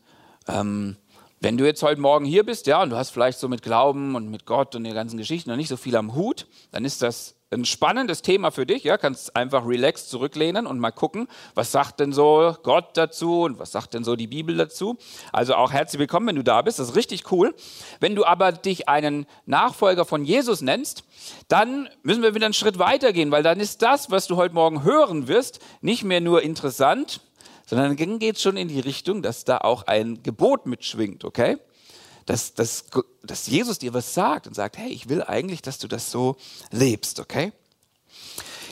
ähm, 0.48 0.96
wenn 1.40 1.56
du 1.56 1.64
jetzt 1.64 1.82
heute 1.82 2.00
Morgen 2.00 2.24
hier 2.24 2.44
bist, 2.44 2.66
ja, 2.66 2.82
und 2.82 2.90
du 2.90 2.96
hast 2.96 3.10
vielleicht 3.10 3.38
so 3.38 3.48
mit 3.48 3.62
Glauben 3.62 4.16
und 4.16 4.28
mit 4.28 4.46
Gott 4.46 4.74
und 4.74 4.84
den 4.84 4.94
ganzen 4.94 5.16
Geschichten 5.16 5.50
noch 5.50 5.56
nicht 5.56 5.68
so 5.68 5.76
viel 5.76 5.94
am 5.94 6.14
Hut, 6.14 6.46
dann 6.72 6.84
ist 6.84 7.02
das 7.02 7.35
ein 7.50 7.64
spannendes 7.64 8.22
Thema 8.22 8.50
für 8.50 8.66
dich. 8.66 8.82
Ja, 8.82 8.98
kannst 8.98 9.36
einfach 9.36 9.66
relaxed 9.66 10.10
zurücklehnen 10.10 10.66
und 10.66 10.80
mal 10.80 10.90
gucken, 10.90 11.28
was 11.54 11.70
sagt 11.70 12.00
denn 12.00 12.12
so 12.12 12.56
Gott 12.62 12.96
dazu 12.96 13.42
und 13.42 13.58
was 13.58 13.70
sagt 13.70 13.94
denn 13.94 14.02
so 14.02 14.16
die 14.16 14.26
Bibel 14.26 14.56
dazu. 14.56 14.96
Also 15.32 15.54
auch 15.54 15.72
herzlich 15.72 16.00
willkommen, 16.00 16.26
wenn 16.26 16.36
du 16.36 16.42
da 16.42 16.62
bist. 16.62 16.80
Das 16.80 16.88
ist 16.88 16.96
richtig 16.96 17.30
cool. 17.30 17.54
Wenn 18.00 18.16
du 18.16 18.24
aber 18.24 18.50
dich 18.50 18.88
einen 18.88 19.26
Nachfolger 19.46 20.04
von 20.04 20.24
Jesus 20.24 20.60
nennst, 20.60 21.04
dann 21.46 21.88
müssen 22.02 22.22
wir 22.22 22.34
wieder 22.34 22.46
einen 22.46 22.54
Schritt 22.54 22.80
weiter 22.80 23.12
gehen, 23.12 23.30
weil 23.30 23.44
dann 23.44 23.60
ist 23.60 23.80
das, 23.80 24.10
was 24.10 24.26
du 24.26 24.36
heute 24.36 24.54
Morgen 24.54 24.82
hören 24.82 25.28
wirst, 25.28 25.60
nicht 25.80 26.02
mehr 26.02 26.20
nur 26.20 26.42
interessant, 26.42 27.20
sondern 27.64 27.96
dann 27.96 28.18
geht 28.18 28.36
es 28.36 28.42
schon 28.42 28.56
in 28.56 28.68
die 28.68 28.80
Richtung, 28.80 29.22
dass 29.22 29.44
da 29.44 29.58
auch 29.58 29.84
ein 29.84 30.22
Gebot 30.24 30.66
mitschwingt, 30.66 31.24
okay? 31.24 31.58
Dass, 32.26 32.54
dass, 32.54 32.84
dass 33.22 33.46
Jesus 33.46 33.78
dir 33.78 33.94
was 33.94 34.14
sagt 34.14 34.46
und 34.46 34.54
sagt, 34.54 34.78
hey, 34.78 34.88
ich 34.88 35.08
will 35.08 35.22
eigentlich, 35.22 35.62
dass 35.62 35.78
du 35.78 35.88
das 35.88 36.10
so 36.10 36.36
lebst, 36.70 37.20
okay? 37.20 37.52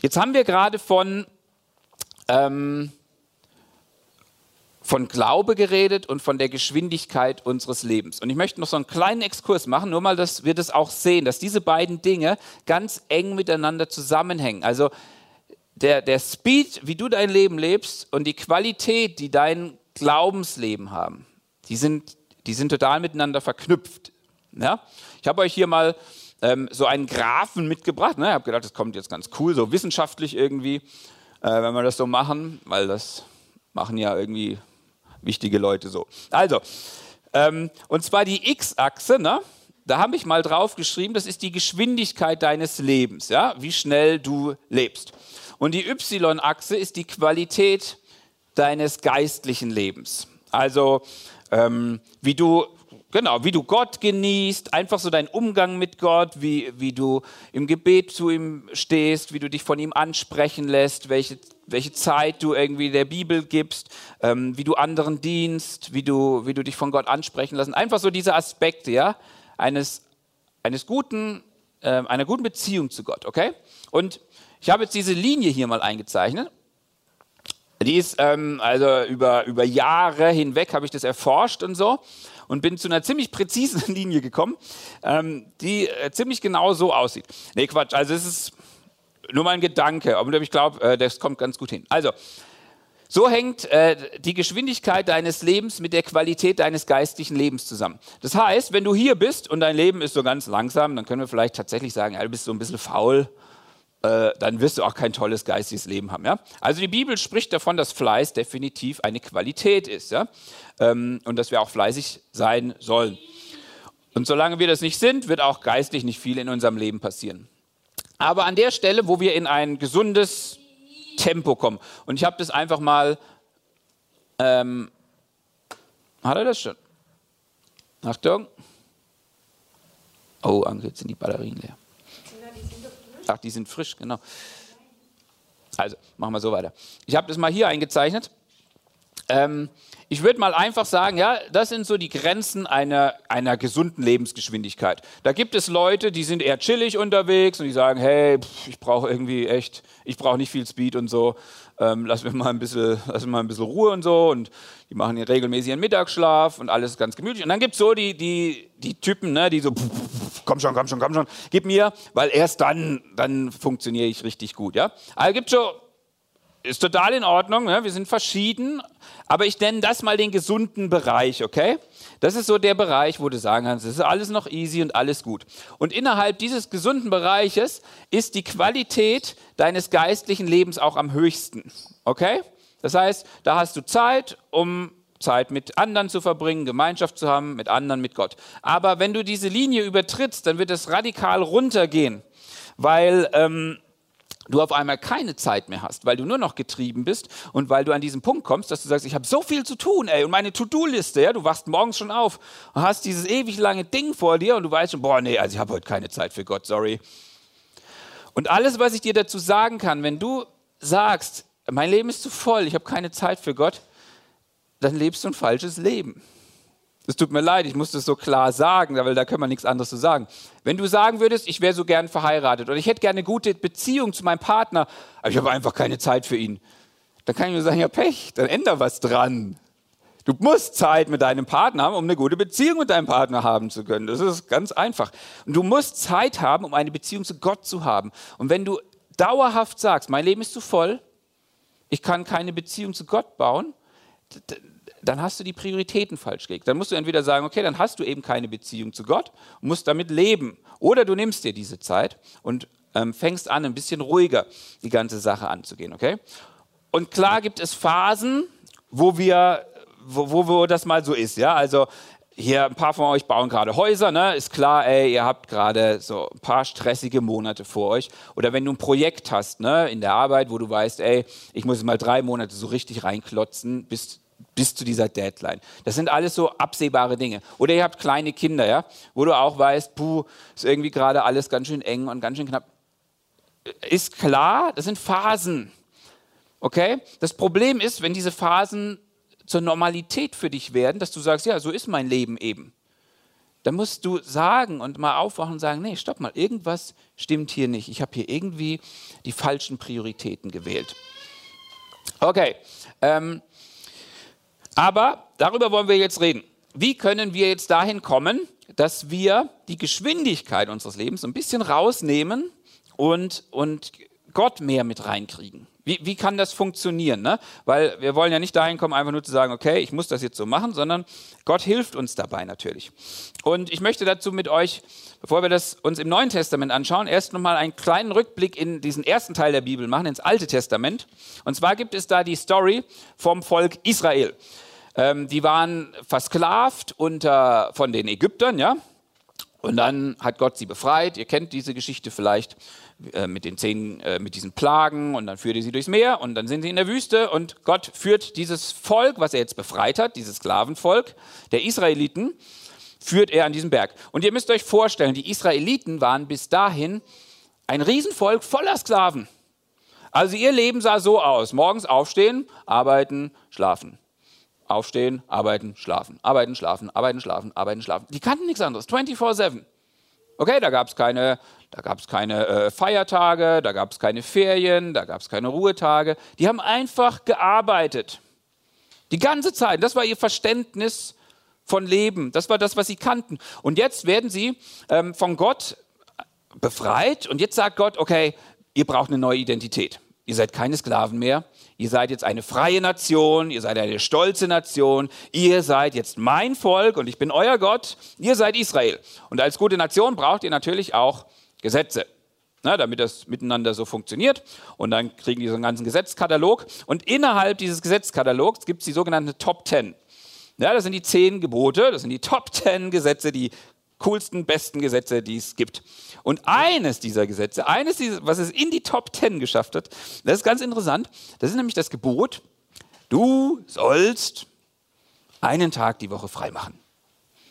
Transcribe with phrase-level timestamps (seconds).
[0.02, 1.26] Jetzt haben wir gerade von,
[2.28, 2.92] ähm,
[4.82, 8.20] von Glaube geredet und von der Geschwindigkeit unseres Lebens.
[8.20, 10.90] Und ich möchte noch so einen kleinen Exkurs machen, nur mal, dass wir das auch
[10.90, 14.62] sehen, dass diese beiden Dinge ganz eng miteinander zusammenhängen.
[14.62, 14.90] Also
[15.74, 21.24] der, der Speed, wie du dein Leben lebst und die Qualität, die dein Glaubensleben haben,
[21.68, 24.12] die sind, die sind total miteinander verknüpft.
[24.52, 24.80] Ja?
[25.22, 25.96] Ich habe euch hier mal
[26.42, 28.18] ähm, so einen Graphen mitgebracht.
[28.18, 28.26] Ne?
[28.26, 30.76] Ich habe gedacht, das kommt jetzt ganz cool, so wissenschaftlich irgendwie,
[31.40, 33.24] äh, wenn wir das so machen, weil das
[33.72, 34.58] machen ja irgendwie
[35.22, 36.06] wichtige Leute so.
[36.30, 36.60] Also,
[37.32, 39.40] ähm, und zwar die X-Achse, ne?
[39.86, 43.54] da habe ich mal drauf geschrieben, das ist die Geschwindigkeit deines Lebens, ja?
[43.58, 45.12] wie schnell du lebst.
[45.58, 47.98] Und die Y-Achse ist die Qualität
[48.54, 50.28] deines geistlichen Lebens.
[50.50, 51.02] Also
[51.54, 52.66] ähm, wie du
[53.10, 57.68] Genau, wie du Gott genießt, einfach so dein Umgang mit Gott, wie, wie du im
[57.68, 62.54] Gebet zu ihm stehst, wie du dich von ihm ansprechen lässt, welche, welche Zeit du
[62.54, 66.90] irgendwie der Bibel gibst, ähm, wie du anderen dienst, wie du, wie du dich von
[66.90, 67.72] Gott ansprechen lässt.
[67.72, 69.16] Einfach so diese Aspekte ja,
[69.58, 70.02] eines,
[70.64, 71.44] eines guten,
[71.82, 73.52] äh, einer guten Beziehung zu Gott, okay?
[73.92, 74.18] Und
[74.60, 76.50] ich habe jetzt diese Linie hier mal eingezeichnet.
[77.82, 81.98] Die ist ähm, also über, über Jahre hinweg habe ich das erforscht und so
[82.48, 84.56] und bin zu einer ziemlich präzisen Linie gekommen,
[85.02, 87.26] ähm, die äh, ziemlich genau so aussieht.
[87.54, 88.52] Nee, Quatsch, also es ist
[89.32, 91.84] nur mal ein Gedanke, aber ich glaube, äh, das kommt ganz gut hin.
[91.88, 92.10] Also,
[93.08, 97.98] so hängt äh, die Geschwindigkeit deines Lebens mit der Qualität deines geistlichen Lebens zusammen.
[98.22, 101.20] Das heißt, wenn du hier bist und dein Leben ist so ganz langsam, dann können
[101.20, 103.28] wir vielleicht tatsächlich sagen, ja, du bist so ein bisschen faul
[104.04, 106.26] äh, dann wirst du auch kein tolles geistiges Leben haben.
[106.26, 106.38] Ja?
[106.60, 110.28] Also die Bibel spricht davon, dass Fleiß definitiv eine Qualität ist ja?
[110.78, 113.16] Ähm, und dass wir auch fleißig sein sollen.
[114.12, 117.48] Und solange wir das nicht sind, wird auch geistlich nicht viel in unserem Leben passieren.
[118.18, 120.58] Aber an der Stelle, wo wir in ein gesundes
[121.16, 123.18] Tempo kommen, und ich habe das einfach mal,
[124.38, 124.90] ähm,
[126.22, 126.76] hat er das schon?
[128.02, 128.46] Achtung.
[130.42, 131.76] Oh, jetzt sind die Batterien leer.
[133.28, 134.18] Ach, die sind frisch, genau.
[135.76, 136.72] Also, machen wir so weiter.
[137.06, 138.30] Ich habe das mal hier eingezeichnet.
[139.28, 139.68] Ähm,
[140.08, 145.00] ich würde mal einfach sagen, ja, das sind so die Grenzen einer, einer gesunden Lebensgeschwindigkeit.
[145.22, 148.78] Da gibt es Leute, die sind eher chillig unterwegs und die sagen, hey, pff, ich
[148.78, 151.36] brauche irgendwie echt, ich brauche nicht viel Speed und so.
[151.78, 154.30] Ähm, lass, mir mal ein bisschen, lass mir mal ein bisschen Ruhe und so.
[154.30, 154.50] Und
[154.90, 157.42] die machen regelmäßig ihren Mittagsschlaf und alles ganz gemütlich.
[157.42, 160.60] Und dann gibt es so die, die, die Typen, ne, die so, pff, pff, komm
[160.60, 164.76] schon, komm schon, komm schon, gib mir, weil erst dann, dann funktioniere ich richtig gut.
[164.76, 164.92] Ja?
[165.16, 165.66] Also gibt schon
[166.64, 167.84] ist total in Ordnung, ne?
[167.84, 168.82] wir sind verschieden,
[169.26, 171.78] aber ich nenne das mal den gesunden Bereich, okay?
[172.20, 174.94] Das ist so der Bereich, wo du sagen kannst, es ist alles noch easy und
[174.94, 175.44] alles gut.
[175.76, 181.70] Und innerhalb dieses gesunden Bereiches ist die Qualität deines geistlichen Lebens auch am höchsten,
[182.04, 182.40] okay?
[182.80, 184.90] Das heißt, da hast du Zeit, um
[185.24, 188.36] Zeit mit anderen zu verbringen, Gemeinschaft zu haben, mit anderen, mit Gott.
[188.62, 192.22] Aber wenn du diese Linie übertrittst, dann wird es radikal runtergehen,
[192.76, 193.78] weil ähm,
[194.48, 197.84] du auf einmal keine Zeit mehr hast, weil du nur noch getrieben bist und weil
[197.84, 200.24] du an diesen Punkt kommst, dass du sagst, ich habe so viel zu tun, ey,
[200.24, 202.38] und meine To-Do-Liste, ja, du wachst morgens schon auf
[202.74, 205.54] und hast dieses ewig lange Ding vor dir und du weißt schon, boah, nee, also
[205.54, 207.00] ich habe heute keine Zeit für Gott, sorry.
[208.34, 210.44] Und alles, was ich dir dazu sagen kann, wenn du
[210.80, 213.80] sagst, mein Leben ist zu voll, ich habe keine Zeit für Gott,
[214.84, 216.20] dann lebst du ein falsches Leben.
[217.06, 219.66] Es tut mir leid, ich muss das so klar sagen, weil da können wir nichts
[219.66, 220.26] anderes zu sagen.
[220.62, 223.52] Wenn du sagen würdest, ich wäre so gern verheiratet oder ich hätte gerne eine gute
[223.54, 224.86] Beziehung zu meinem Partner,
[225.18, 226.60] aber ich habe einfach keine Zeit für ihn,
[227.26, 229.56] dann kann ich nur sagen, ja Pech, dann änder was dran.
[230.24, 233.68] Du musst Zeit mit deinem Partner haben, um eine gute Beziehung mit deinem Partner haben
[233.68, 234.06] zu können.
[234.06, 235.12] Das ist ganz einfach.
[235.44, 238.10] Und du musst Zeit haben, um eine Beziehung zu Gott zu haben.
[238.38, 238.80] Und wenn du
[239.18, 241.00] dauerhaft sagst, mein Leben ist zu voll,
[241.90, 243.74] ich kann keine Beziehung zu Gott bauen,
[245.04, 246.68] dann hast du die Prioritäten falsch gelegt.
[246.68, 249.68] Dann musst du entweder sagen, okay, dann hast du eben keine Beziehung zu Gott und
[249.68, 250.58] musst damit leben.
[250.78, 254.46] Oder du nimmst dir diese Zeit und ähm, fängst an, ein bisschen ruhiger
[254.82, 256.16] die ganze Sache anzugehen, okay?
[256.90, 258.44] Und klar gibt es Phasen,
[258.90, 259.66] wo wir,
[260.04, 261.54] wo, wo, das mal so ist, ja?
[261.54, 261.86] Also
[262.36, 264.34] hier ein paar von euch bauen gerade Häuser, ne?
[264.34, 268.08] Ist klar, ey, ihr habt gerade so ein paar stressige Monate vor euch.
[268.36, 271.64] Oder wenn du ein Projekt hast, ne, in der Arbeit, wo du weißt, ey, ich
[271.64, 274.20] muss mal drei Monate so richtig reinklotzen, bis,
[274.54, 275.60] bis zu dieser Deadline.
[275.84, 277.40] Das sind alles so absehbare Dinge.
[277.58, 280.24] Oder ihr habt kleine Kinder, ja, wo du auch weißt, puh,
[280.54, 282.66] ist irgendwie gerade alles ganz schön eng und ganz schön knapp.
[283.88, 285.72] Ist klar, das sind Phasen.
[286.60, 286.98] Okay?
[287.20, 288.98] Das Problem ist, wenn diese Phasen
[289.46, 292.72] zur Normalität für dich werden, dass du sagst, ja, so ist mein Leben eben.
[293.62, 297.66] Dann musst du sagen und mal aufwachen und sagen, nee, stopp mal, irgendwas stimmt hier
[297.66, 297.88] nicht.
[297.88, 298.80] Ich habe hier irgendwie
[299.24, 300.94] die falschen Prioritäten gewählt.
[302.20, 302.56] Okay,
[303.00, 303.42] ähm,
[304.74, 306.42] aber darüber wollen wir jetzt reden.
[306.74, 308.40] Wie können wir jetzt dahin kommen,
[308.76, 312.50] dass wir die Geschwindigkeit unseres Lebens ein bisschen rausnehmen
[312.96, 313.92] und, und
[314.32, 315.68] Gott mehr mit reinkriegen?
[315.84, 317.20] Wie, wie kann das funktionieren?
[317.20, 317.38] Ne?
[317.66, 320.22] Weil wir wollen ja nicht dahin kommen, einfach nur zu sagen, okay, ich muss das
[320.22, 321.04] jetzt so machen, sondern
[321.44, 322.90] Gott hilft uns dabei natürlich.
[323.42, 324.82] Und ich möchte dazu mit euch,
[325.20, 329.04] bevor wir das uns im Neuen Testament anschauen, erst nochmal einen kleinen Rückblick in diesen
[329.04, 331.06] ersten Teil der Bibel machen, ins Alte Testament.
[331.44, 332.82] Und zwar gibt es da die Story
[333.18, 334.34] vom Volk Israel.
[334.96, 338.76] Ähm, die waren versklavt unter, von den Ägyptern, ja.
[339.60, 341.16] Und dann hat Gott sie befreit.
[341.16, 342.56] Ihr kennt diese Geschichte vielleicht.
[343.12, 346.20] Äh, mit den zehn, äh, mit diesen Plagen und dann führt er sie durchs Meer
[346.20, 349.56] und dann sind sie in der Wüste und Gott führt dieses Volk, was er jetzt
[349.56, 351.16] befreit hat, dieses Sklavenvolk
[351.50, 352.32] der Israeliten,
[353.00, 353.94] führt er an diesem Berg.
[354.12, 357.02] Und ihr müsst euch vorstellen, die Israeliten waren bis dahin
[357.66, 359.28] ein Riesenvolk voller Sklaven.
[360.12, 361.52] Also ihr Leben sah so aus.
[361.52, 363.98] Morgens aufstehen, arbeiten, schlafen.
[364.66, 366.18] Aufstehen, arbeiten, schlafen.
[366.22, 368.06] Arbeiten, schlafen, arbeiten, schlafen, arbeiten, schlafen.
[368.10, 368.88] Die kannten nichts anderes.
[368.88, 369.64] 24-7.
[370.36, 371.38] Okay, da gab es keine
[371.74, 375.48] da gab es keine äh, Feiertage, da gab es keine Ferien, da gab es keine
[375.48, 376.16] Ruhetage.
[376.38, 378.20] Die haben einfach gearbeitet.
[379.10, 379.82] Die ganze Zeit.
[379.82, 381.16] Das war ihr Verständnis
[381.64, 382.30] von Leben.
[382.30, 383.38] Das war das, was sie kannten.
[383.62, 384.56] Und jetzt werden sie
[384.88, 385.76] ähm, von Gott
[386.60, 387.26] befreit.
[387.26, 388.34] Und jetzt sagt Gott, okay,
[388.72, 389.98] ihr braucht eine neue Identität.
[390.24, 391.42] Ihr seid keine Sklaven mehr.
[391.76, 393.50] Ihr seid jetzt eine freie Nation.
[393.50, 395.08] Ihr seid eine stolze Nation.
[395.32, 397.96] Ihr seid jetzt mein Volk und ich bin euer Gott.
[398.18, 399.00] Ihr seid Israel.
[399.30, 401.26] Und als gute Nation braucht ihr natürlich auch
[401.62, 402.06] Gesetze.
[402.62, 404.42] Na, damit das miteinander so funktioniert.
[404.78, 406.64] Und dann kriegen die so einen ganzen Gesetzkatalog.
[406.86, 409.94] Und innerhalb dieses Gesetzkatalogs gibt es die sogenannte Top Ten.
[410.56, 413.50] Ja, das sind die zehn Gebote, das sind die Top Ten Gesetze, die
[414.04, 415.82] coolsten, besten Gesetze, die es gibt.
[416.22, 419.88] Und eines dieser Gesetze, eines, dieses, was es in die Top Ten geschafft hat,
[420.24, 421.08] das ist ganz interessant.
[421.38, 422.42] Das ist nämlich das Gebot,
[423.08, 424.46] du sollst
[425.40, 426.78] einen Tag die Woche frei machen.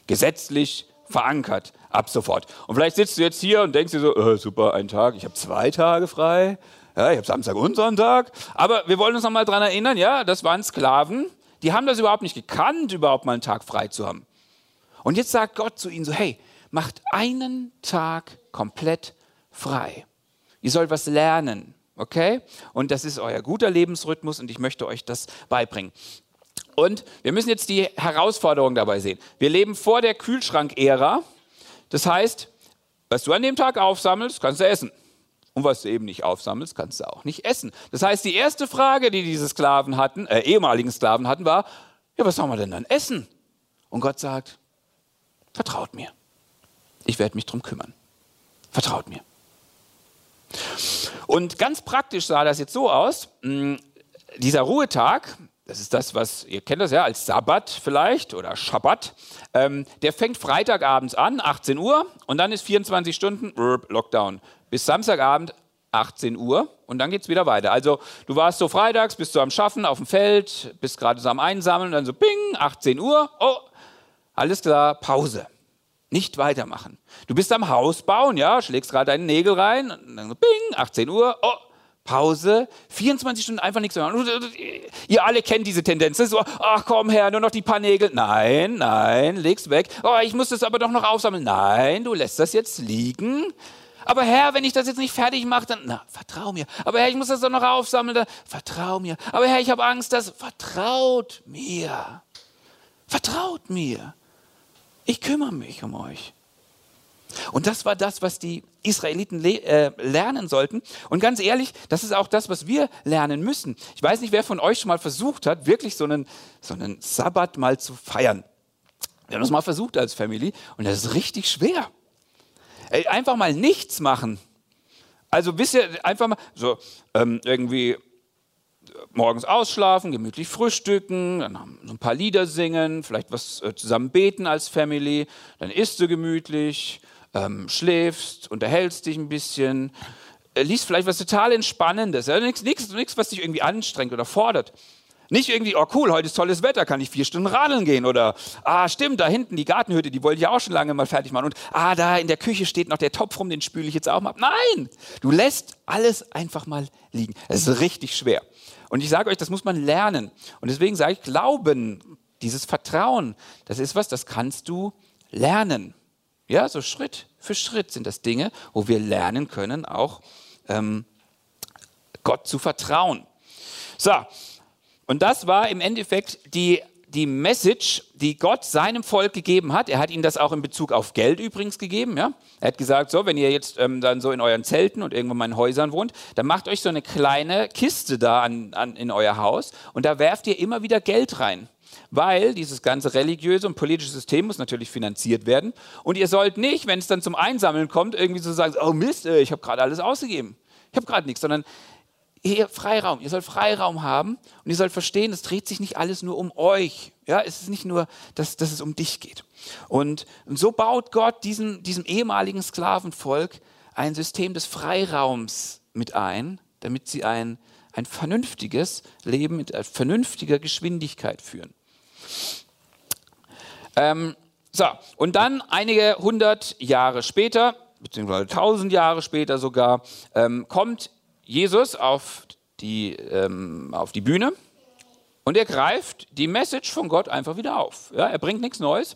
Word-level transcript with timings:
Gesetzlich 0.07 0.87
verankert 1.09 1.73
ab 1.89 2.09
sofort. 2.09 2.47
Und 2.67 2.75
vielleicht 2.75 2.95
sitzt 2.95 3.17
du 3.17 3.21
jetzt 3.21 3.39
hier 3.39 3.61
und 3.61 3.73
denkst 3.73 3.91
dir 3.91 3.99
so, 3.99 4.15
äh, 4.15 4.37
super, 4.37 4.73
ein 4.73 4.87
Tag, 4.87 5.15
ich 5.15 5.25
habe 5.25 5.33
zwei 5.33 5.71
Tage 5.71 6.07
frei, 6.07 6.57
ja, 6.95 7.11
ich 7.11 7.17
habe 7.17 7.25
Samstag 7.25 7.55
und 7.55 7.75
Sonntag. 7.75 8.31
Aber 8.53 8.83
wir 8.87 8.97
wollen 8.99 9.15
uns 9.15 9.23
noch 9.23 9.31
mal 9.31 9.45
daran 9.45 9.63
erinnern, 9.63 9.97
ja, 9.97 10.23
das 10.23 10.43
waren 10.43 10.63
Sklaven, 10.63 11.27
die 11.63 11.73
haben 11.73 11.87
das 11.87 11.99
überhaupt 11.99 12.21
nicht 12.21 12.35
gekannt, 12.35 12.91
überhaupt 12.91 13.25
mal 13.25 13.33
einen 13.33 13.41
Tag 13.41 13.63
frei 13.63 13.87
zu 13.87 14.05
haben. 14.05 14.25
Und 15.03 15.17
jetzt 15.17 15.31
sagt 15.31 15.55
Gott 15.55 15.77
zu 15.77 15.89
ihnen 15.89 16.05
so, 16.05 16.11
hey, 16.11 16.39
macht 16.71 17.01
einen 17.11 17.71
Tag 17.81 18.37
komplett 18.51 19.13
frei. 19.51 20.05
Ihr 20.61 20.71
sollt 20.71 20.89
was 20.89 21.05
lernen, 21.05 21.75
okay? 21.95 22.41
Und 22.73 22.91
das 22.91 23.05
ist 23.05 23.19
euer 23.19 23.41
guter 23.41 23.69
Lebensrhythmus 23.69 24.39
und 24.39 24.49
ich 24.49 24.59
möchte 24.59 24.87
euch 24.87 25.05
das 25.05 25.27
beibringen. 25.49 25.91
Und 26.75 27.03
wir 27.21 27.31
müssen 27.31 27.49
jetzt 27.49 27.69
die 27.69 27.83
Herausforderung 27.95 28.73
dabei 28.75 28.99
sehen. 28.99 29.19
Wir 29.37 29.49
leben 29.49 29.75
vor 29.75 30.01
der 30.01 30.15
Kühlschrank-Ära. 30.15 31.21
Das 31.89 32.05
heißt, 32.05 32.47
was 33.09 33.23
du 33.23 33.33
an 33.33 33.43
dem 33.43 33.55
Tag 33.55 33.77
aufsammelst, 33.77 34.41
kannst 34.41 34.59
du 34.59 34.67
essen. 34.67 34.91
Und 35.53 35.63
was 35.63 35.83
du 35.83 35.89
eben 35.89 36.05
nicht 36.05 36.23
aufsammelst, 36.23 36.73
kannst 36.73 36.99
du 36.99 37.07
auch 37.07 37.25
nicht 37.25 37.45
essen. 37.45 37.71
Das 37.91 38.01
heißt, 38.01 38.25
die 38.25 38.33
erste 38.33 38.67
Frage, 38.67 39.11
die 39.11 39.21
diese 39.21 39.47
Sklaven 39.47 39.97
hatten, 39.97 40.25
äh, 40.25 40.39
ehemaligen 40.39 40.91
Sklaven 40.91 41.27
hatten, 41.27 41.45
war, 41.45 41.65
ja, 42.17 42.25
was 42.25 42.37
soll 42.37 42.47
man 42.47 42.57
denn 42.57 42.71
dann 42.71 42.85
essen? 42.85 43.27
Und 43.89 44.01
Gott 44.01 44.17
sagt, 44.17 44.57
vertraut 45.53 45.93
mir. 45.93 46.09
Ich 47.05 47.19
werde 47.19 47.35
mich 47.35 47.45
drum 47.45 47.61
kümmern. 47.61 47.93
Vertraut 48.71 49.07
mir. 49.07 49.21
Und 51.27 51.57
ganz 51.57 51.81
praktisch 51.81 52.25
sah 52.27 52.43
das 52.43 52.59
jetzt 52.59 52.73
so 52.73 52.89
aus. 52.89 53.29
Hm, 53.41 53.79
dieser 54.37 54.61
Ruhetag, 54.61 55.37
das 55.65 55.79
ist 55.79 55.93
das, 55.93 56.15
was, 56.15 56.43
ihr 56.45 56.61
kennt 56.61 56.81
das 56.81 56.91
ja 56.91 57.03
als 57.03 57.25
Sabbat 57.25 57.69
vielleicht 57.69 58.33
oder 58.33 58.55
Schabbat, 58.55 59.13
ähm, 59.53 59.85
der 60.01 60.13
fängt 60.13 60.37
Freitagabends 60.37 61.15
an, 61.15 61.39
18 61.39 61.77
Uhr, 61.77 62.07
und 62.25 62.37
dann 62.37 62.51
ist 62.51 62.63
24 62.63 63.15
Stunden 63.15 63.53
Lockdown. 63.89 64.41
Bis 64.69 64.85
Samstagabend 64.85 65.53
18 65.91 66.35
Uhr 66.35 66.67
und 66.87 66.97
dann 66.97 67.11
geht 67.11 67.21
es 67.21 67.29
wieder 67.29 67.45
weiter. 67.45 67.71
Also 67.71 67.99
du 68.25 68.35
warst 68.35 68.59
so 68.59 68.67
freitags, 68.67 69.15
bist 69.15 69.35
du 69.35 69.39
am 69.39 69.51
Schaffen 69.51 69.85
auf 69.85 69.97
dem 69.97 70.07
Feld, 70.07 70.75
bist 70.81 70.97
gerade 70.97 71.21
so 71.21 71.29
am 71.29 71.39
Einsammeln 71.39 71.89
und 71.89 71.91
dann 71.93 72.05
so 72.05 72.13
bing, 72.13 72.55
18 72.57 72.99
Uhr, 72.99 73.29
oh, 73.39 73.57
alles 74.33 74.61
klar, 74.61 74.95
Pause. 74.95 75.47
Nicht 76.09 76.37
weitermachen. 76.37 76.99
Du 77.27 77.33
bist 77.33 77.51
am 77.51 77.69
Haus 77.69 78.03
bauen, 78.03 78.37
ja, 78.37 78.61
schlägst 78.61 78.91
gerade 78.91 79.11
deine 79.11 79.23
Nägel 79.23 79.53
rein, 79.53 79.91
und 79.91 80.15
dann 80.15 80.29
so 80.29 80.35
bing, 80.35 80.75
18 80.75 81.09
Uhr, 81.09 81.37
oh, 81.41 81.53
Pause, 82.03 82.67
24 82.89 83.43
Stunden 83.43 83.59
einfach 83.59 83.79
nichts 83.79 83.95
mehr 83.95 84.05
machen. 84.05 84.25
Ihr 85.07 85.25
alle 85.25 85.41
kennt 85.41 85.65
diese 85.65 85.83
Tendenz. 85.83 86.17
So, 86.17 86.39
ach 86.59 86.85
komm 86.85 87.09
her, 87.09 87.31
nur 87.31 87.39
noch 87.39 87.51
die 87.51 87.61
paar 87.61 87.79
Nägel. 87.79 88.11
Nein, 88.13 88.75
nein, 88.75 89.37
leg's 89.37 89.69
weg. 89.69 89.87
Oh, 90.03 90.17
ich 90.21 90.33
muss 90.33 90.49
das 90.49 90.63
aber 90.63 90.79
doch 90.79 90.91
noch 90.91 91.03
aufsammeln. 91.03 91.43
Nein, 91.43 92.03
du 92.03 92.13
lässt 92.13 92.39
das 92.39 92.51
jetzt 92.53 92.79
liegen. 92.79 93.53
Aber 94.05 94.23
Herr, 94.23 94.53
wenn 94.53 94.65
ich 94.65 94.73
das 94.73 94.87
jetzt 94.87 94.97
nicht 94.97 95.13
fertig 95.13 95.45
mache, 95.45 95.65
dann, 95.65 95.79
na, 95.85 96.03
vertrau 96.07 96.51
mir. 96.51 96.65
Aber 96.83 96.99
Herr, 96.99 97.07
ich 97.07 97.15
muss 97.15 97.29
das 97.29 97.39
doch 97.39 97.49
noch 97.49 97.63
aufsammeln, 97.63 98.15
dann, 98.15 98.25
vertrau 98.45 98.99
mir. 98.99 99.15
Aber 99.31 99.47
Herr, 99.47 99.61
ich 99.61 99.69
habe 99.69 99.83
Angst, 99.85 100.11
dass, 100.11 100.29
vertraut 100.29 101.41
mir. 101.45 102.21
Vertraut 103.07 103.69
mir. 103.69 104.13
Ich 105.05 105.21
kümmere 105.21 105.51
mich 105.51 105.83
um 105.83 105.95
euch. 105.95 106.33
Und 107.51 107.67
das 107.67 107.85
war 107.85 107.95
das, 107.95 108.21
was 108.21 108.39
die 108.39 108.63
Israeliten 108.83 109.39
le 109.39 109.61
äh, 109.63 109.91
lernen 109.97 110.47
sollten. 110.47 110.81
Und 111.09 111.19
ganz 111.19 111.39
ehrlich, 111.39 111.73
das 111.89 112.03
ist 112.03 112.13
auch 112.13 112.27
das, 112.27 112.49
was 112.49 112.67
wir 112.67 112.89
lernen 113.03 113.41
müssen. 113.41 113.75
Ich 113.95 114.03
weiß 114.03 114.21
nicht, 114.21 114.31
wer 114.31 114.43
von 114.43 114.59
euch 114.59 114.79
schon 114.79 114.89
mal 114.89 114.99
versucht 114.99 115.45
hat, 115.45 115.65
wirklich 115.65 115.95
so 115.95 116.03
einen, 116.03 116.27
so 116.61 116.73
einen 116.73 117.01
Sabbat 117.01 117.57
mal 117.57 117.79
zu 117.79 117.95
feiern. 117.95 118.43
Wir 119.27 119.35
haben 119.35 119.41
das 119.41 119.51
mal 119.51 119.61
versucht 119.61 119.97
als 119.97 120.13
Family 120.13 120.53
und 120.77 120.85
das 120.85 121.05
ist 121.05 121.13
richtig 121.15 121.49
schwer. 121.49 121.89
Ey, 122.91 123.07
einfach 123.07 123.35
mal 123.35 123.53
nichts 123.53 123.99
machen. 123.99 124.39
Also 125.29 125.57
wisst 125.57 125.73
ihr, 125.73 126.05
einfach 126.05 126.27
mal 126.27 126.37
so 126.53 126.77
ähm, 127.15 127.41
irgendwie 127.43 127.97
morgens 129.11 129.45
ausschlafen, 129.45 130.11
gemütlich 130.11 130.47
frühstücken, 130.47 131.39
dann 131.39 131.79
so 131.83 131.93
ein 131.93 131.99
paar 131.99 132.15
Lieder 132.15 132.45
singen, 132.45 133.03
vielleicht 133.03 133.31
was 133.31 133.61
äh, 133.61 133.75
zusammen 133.75 134.09
beten 134.09 134.47
als 134.47 134.67
Family, 134.67 135.27
dann 135.59 135.69
isst 135.69 135.99
du 135.99 136.07
gemütlich, 136.07 137.01
ähm, 137.33 137.67
schläfst, 137.69 138.49
unterhältst 138.51 139.05
dich 139.05 139.17
ein 139.17 139.29
bisschen, 139.29 139.91
äh, 140.55 140.63
liest 140.63 140.85
vielleicht 140.85 141.07
was 141.07 141.17
total 141.17 141.51
Entspannendes, 141.51 142.27
ja? 142.27 142.39
nichts, 142.39 143.17
was 143.17 143.29
dich 143.29 143.41
irgendwie 143.41 143.61
anstrengt 143.61 144.13
oder 144.13 144.25
fordert. 144.25 144.73
Nicht 145.29 145.49
irgendwie, 145.49 145.75
oh 145.75 145.87
cool, 145.95 146.11
heute 146.11 146.27
ist 146.27 146.35
tolles 146.35 146.61
Wetter, 146.61 146.85
kann 146.85 147.01
ich 147.01 147.09
vier 147.09 147.25
Stunden 147.25 147.47
radeln 147.47 147.85
gehen 147.85 148.05
oder, 148.05 148.35
ah 148.65 148.87
stimmt, 148.87 149.19
da 149.19 149.27
hinten 149.27 149.55
die 149.55 149.65
Gartenhütte, 149.65 150.11
die 150.11 150.21
wollte 150.21 150.39
ich 150.39 150.47
auch 150.47 150.59
schon 150.59 150.73
lange 150.73 150.93
mal 150.93 151.07
fertig 151.07 151.31
machen 151.31 151.45
und, 151.45 151.55
ah 151.71 151.95
da 151.95 152.17
in 152.17 152.27
der 152.27 152.37
Küche 152.37 152.65
steht 152.65 152.89
noch 152.89 152.97
der 152.97 153.11
Topf 153.11 153.39
rum, 153.39 153.49
den 153.49 153.61
spüle 153.61 153.87
ich 153.87 153.95
jetzt 153.95 154.09
auch 154.09 154.21
mal. 154.21 154.35
Nein, 154.37 154.89
du 155.21 155.31
lässt 155.31 155.77
alles 155.85 156.31
einfach 156.33 156.67
mal 156.67 156.87
liegen. 157.13 157.33
Es 157.47 157.67
ist 157.67 157.79
richtig 157.79 158.15
schwer. 158.15 158.43
Und 158.93 159.01
ich 159.01 159.09
sage 159.09 159.31
euch, 159.31 159.37
das 159.37 159.49
muss 159.49 159.63
man 159.63 159.85
lernen. 159.85 160.29
Und 160.61 160.69
deswegen 160.69 160.95
sage 160.95 161.13
ich, 161.13 161.21
Glauben, 161.23 162.19
dieses 162.43 162.63
Vertrauen, 162.63 163.35
das 163.65 163.79
ist 163.79 163.95
was, 163.95 164.07
das 164.07 164.27
kannst 164.27 164.69
du 164.69 164.93
lernen. 165.31 165.95
Ja, 166.47 166.69
so 166.69 166.79
Schritt 166.83 167.25
für 167.39 167.55
Schritt 167.55 167.89
sind 167.89 168.05
das 168.05 168.21
Dinge, 168.21 168.51
wo 168.71 168.87
wir 168.87 168.99
lernen 168.99 169.47
können, 169.47 169.83
auch 169.83 170.21
ähm, 170.67 171.05
Gott 172.23 172.45
zu 172.45 172.59
vertrauen. 172.59 173.25
So, 173.97 174.13
und 175.07 175.23
das 175.23 175.47
war 175.47 175.69
im 175.69 175.81
Endeffekt 175.81 176.53
die, 176.53 176.83
die 177.13 177.25
Message, 177.25 178.03
die 178.15 178.37
Gott 178.37 178.63
seinem 178.63 179.03
Volk 179.03 179.33
gegeben 179.33 179.73
hat. 179.73 179.89
Er 179.89 179.99
hat 179.99 180.09
ihnen 180.09 180.23
das 180.23 180.37
auch 180.37 180.51
in 180.51 180.61
Bezug 180.61 180.91
auf 180.91 181.13
Geld 181.13 181.39
übrigens 181.39 181.77
gegeben. 181.77 182.17
Ja? 182.17 182.33
Er 182.59 182.69
hat 182.69 182.77
gesagt, 182.77 183.11
so, 183.11 183.25
wenn 183.25 183.37
ihr 183.37 183.51
jetzt 183.51 183.77
ähm, 183.79 184.01
dann 184.01 184.21
so 184.21 184.31
in 184.31 184.41
euren 184.41 184.63
Zelten 184.63 185.03
und 185.03 185.13
irgendwo 185.13 185.41
in 185.43 185.55
Häusern 185.55 185.91
wohnt, 185.91 186.13
dann 186.35 186.45
macht 186.45 186.67
euch 186.67 186.81
so 186.81 186.89
eine 186.89 187.01
kleine 187.01 187.67
Kiste 187.69 188.17
da 188.17 188.41
an, 188.41 188.73
an, 188.73 188.95
in 188.95 189.11
euer 189.11 189.37
Haus 189.37 189.71
und 189.93 190.05
da 190.05 190.19
werft 190.19 190.47
ihr 190.47 190.57
immer 190.59 190.81
wieder 190.81 191.01
Geld 191.01 191.39
rein 191.39 191.69
weil 192.09 192.55
dieses 192.55 192.81
ganze 192.81 193.13
religiöse 193.13 193.67
und 193.67 193.75
politische 193.75 194.09
System 194.09 194.47
muss 194.47 194.57
natürlich 194.57 194.89
finanziert 194.89 195.45
werden. 195.45 195.73
Und 196.03 196.17
ihr 196.17 196.27
sollt 196.27 196.57
nicht, 196.57 196.87
wenn 196.87 196.97
es 196.97 197.05
dann 197.05 197.21
zum 197.21 197.35
Einsammeln 197.35 197.87
kommt, 197.87 198.15
irgendwie 198.15 198.41
so 198.41 198.51
sagen, 198.51 198.73
oh 198.81 198.93
Mist, 198.93 199.27
äh, 199.27 199.39
ich 199.41 199.51
habe 199.51 199.61
gerade 199.61 199.81
alles 199.81 199.99
ausgegeben. 199.99 200.57
Ich 200.91 200.97
habe 200.97 201.05
gerade 201.07 201.25
nichts, 201.25 201.41
sondern 201.41 201.63
ihr 202.43 202.67
Freiraum, 202.67 203.21
ihr 203.21 203.29
sollt 203.29 203.45
Freiraum 203.45 204.03
haben 204.03 204.37
und 204.63 204.69
ihr 204.69 204.75
sollt 204.75 204.91
verstehen, 204.91 205.31
es 205.31 205.41
dreht 205.41 205.67
sich 205.67 205.79
nicht 205.79 205.97
alles 205.97 206.21
nur 206.21 206.37
um 206.37 206.51
euch. 206.55 207.13
Ja, 207.25 207.41
es 207.41 207.61
ist 207.61 207.69
nicht 207.69 207.85
nur, 207.85 208.07
dass, 208.35 208.57
dass 208.57 208.71
es 208.71 208.81
um 208.81 208.95
dich 208.95 209.21
geht. 209.21 209.45
Und, 209.87 210.25
und 210.45 210.59
so 210.59 210.73
baut 210.73 211.11
Gott 211.13 211.43
diesen, 211.45 211.83
diesem 211.83 212.03
ehemaligen 212.03 212.61
Sklavenvolk 212.61 213.61
ein 213.95 214.13
System 214.13 214.53
des 214.53 214.65
Freiraums 214.65 215.81
mit 215.93 216.15
ein, 216.15 216.59
damit 216.81 217.07
sie 217.07 217.23
ein, 217.23 217.57
ein 217.93 218.05
vernünftiges 218.05 219.03
Leben 219.23 219.55
mit 219.55 219.71
vernünftiger 219.85 220.59
Geschwindigkeit 220.59 221.41
führen. 221.41 221.73
Ähm, 223.95 224.35
so, 224.71 224.85
und 225.15 225.35
dann 225.35 225.61
einige 225.61 226.17
hundert 226.17 226.75
Jahre 226.79 227.23
später, 227.23 227.75
beziehungsweise 228.01 228.47
tausend 228.47 228.91
Jahre 228.91 229.21
später 229.21 229.59
sogar, 229.59 230.01
ähm, 230.35 230.65
kommt 230.67 231.11
Jesus 231.53 231.95
auf 231.95 232.47
die, 232.79 233.13
ähm, 233.13 233.93
auf 233.93 234.11
die 234.11 234.21
Bühne 234.21 234.53
und 235.43 235.55
er 235.55 235.65
greift 235.65 236.25
die 236.31 236.47
Message 236.47 236.91
von 236.91 237.09
Gott 237.09 237.29
einfach 237.29 237.57
wieder 237.57 237.77
auf. 237.77 238.11
Ja, 238.15 238.27
er 238.27 238.39
bringt 238.39 238.59
nichts 238.59 238.79
Neues. 238.79 239.15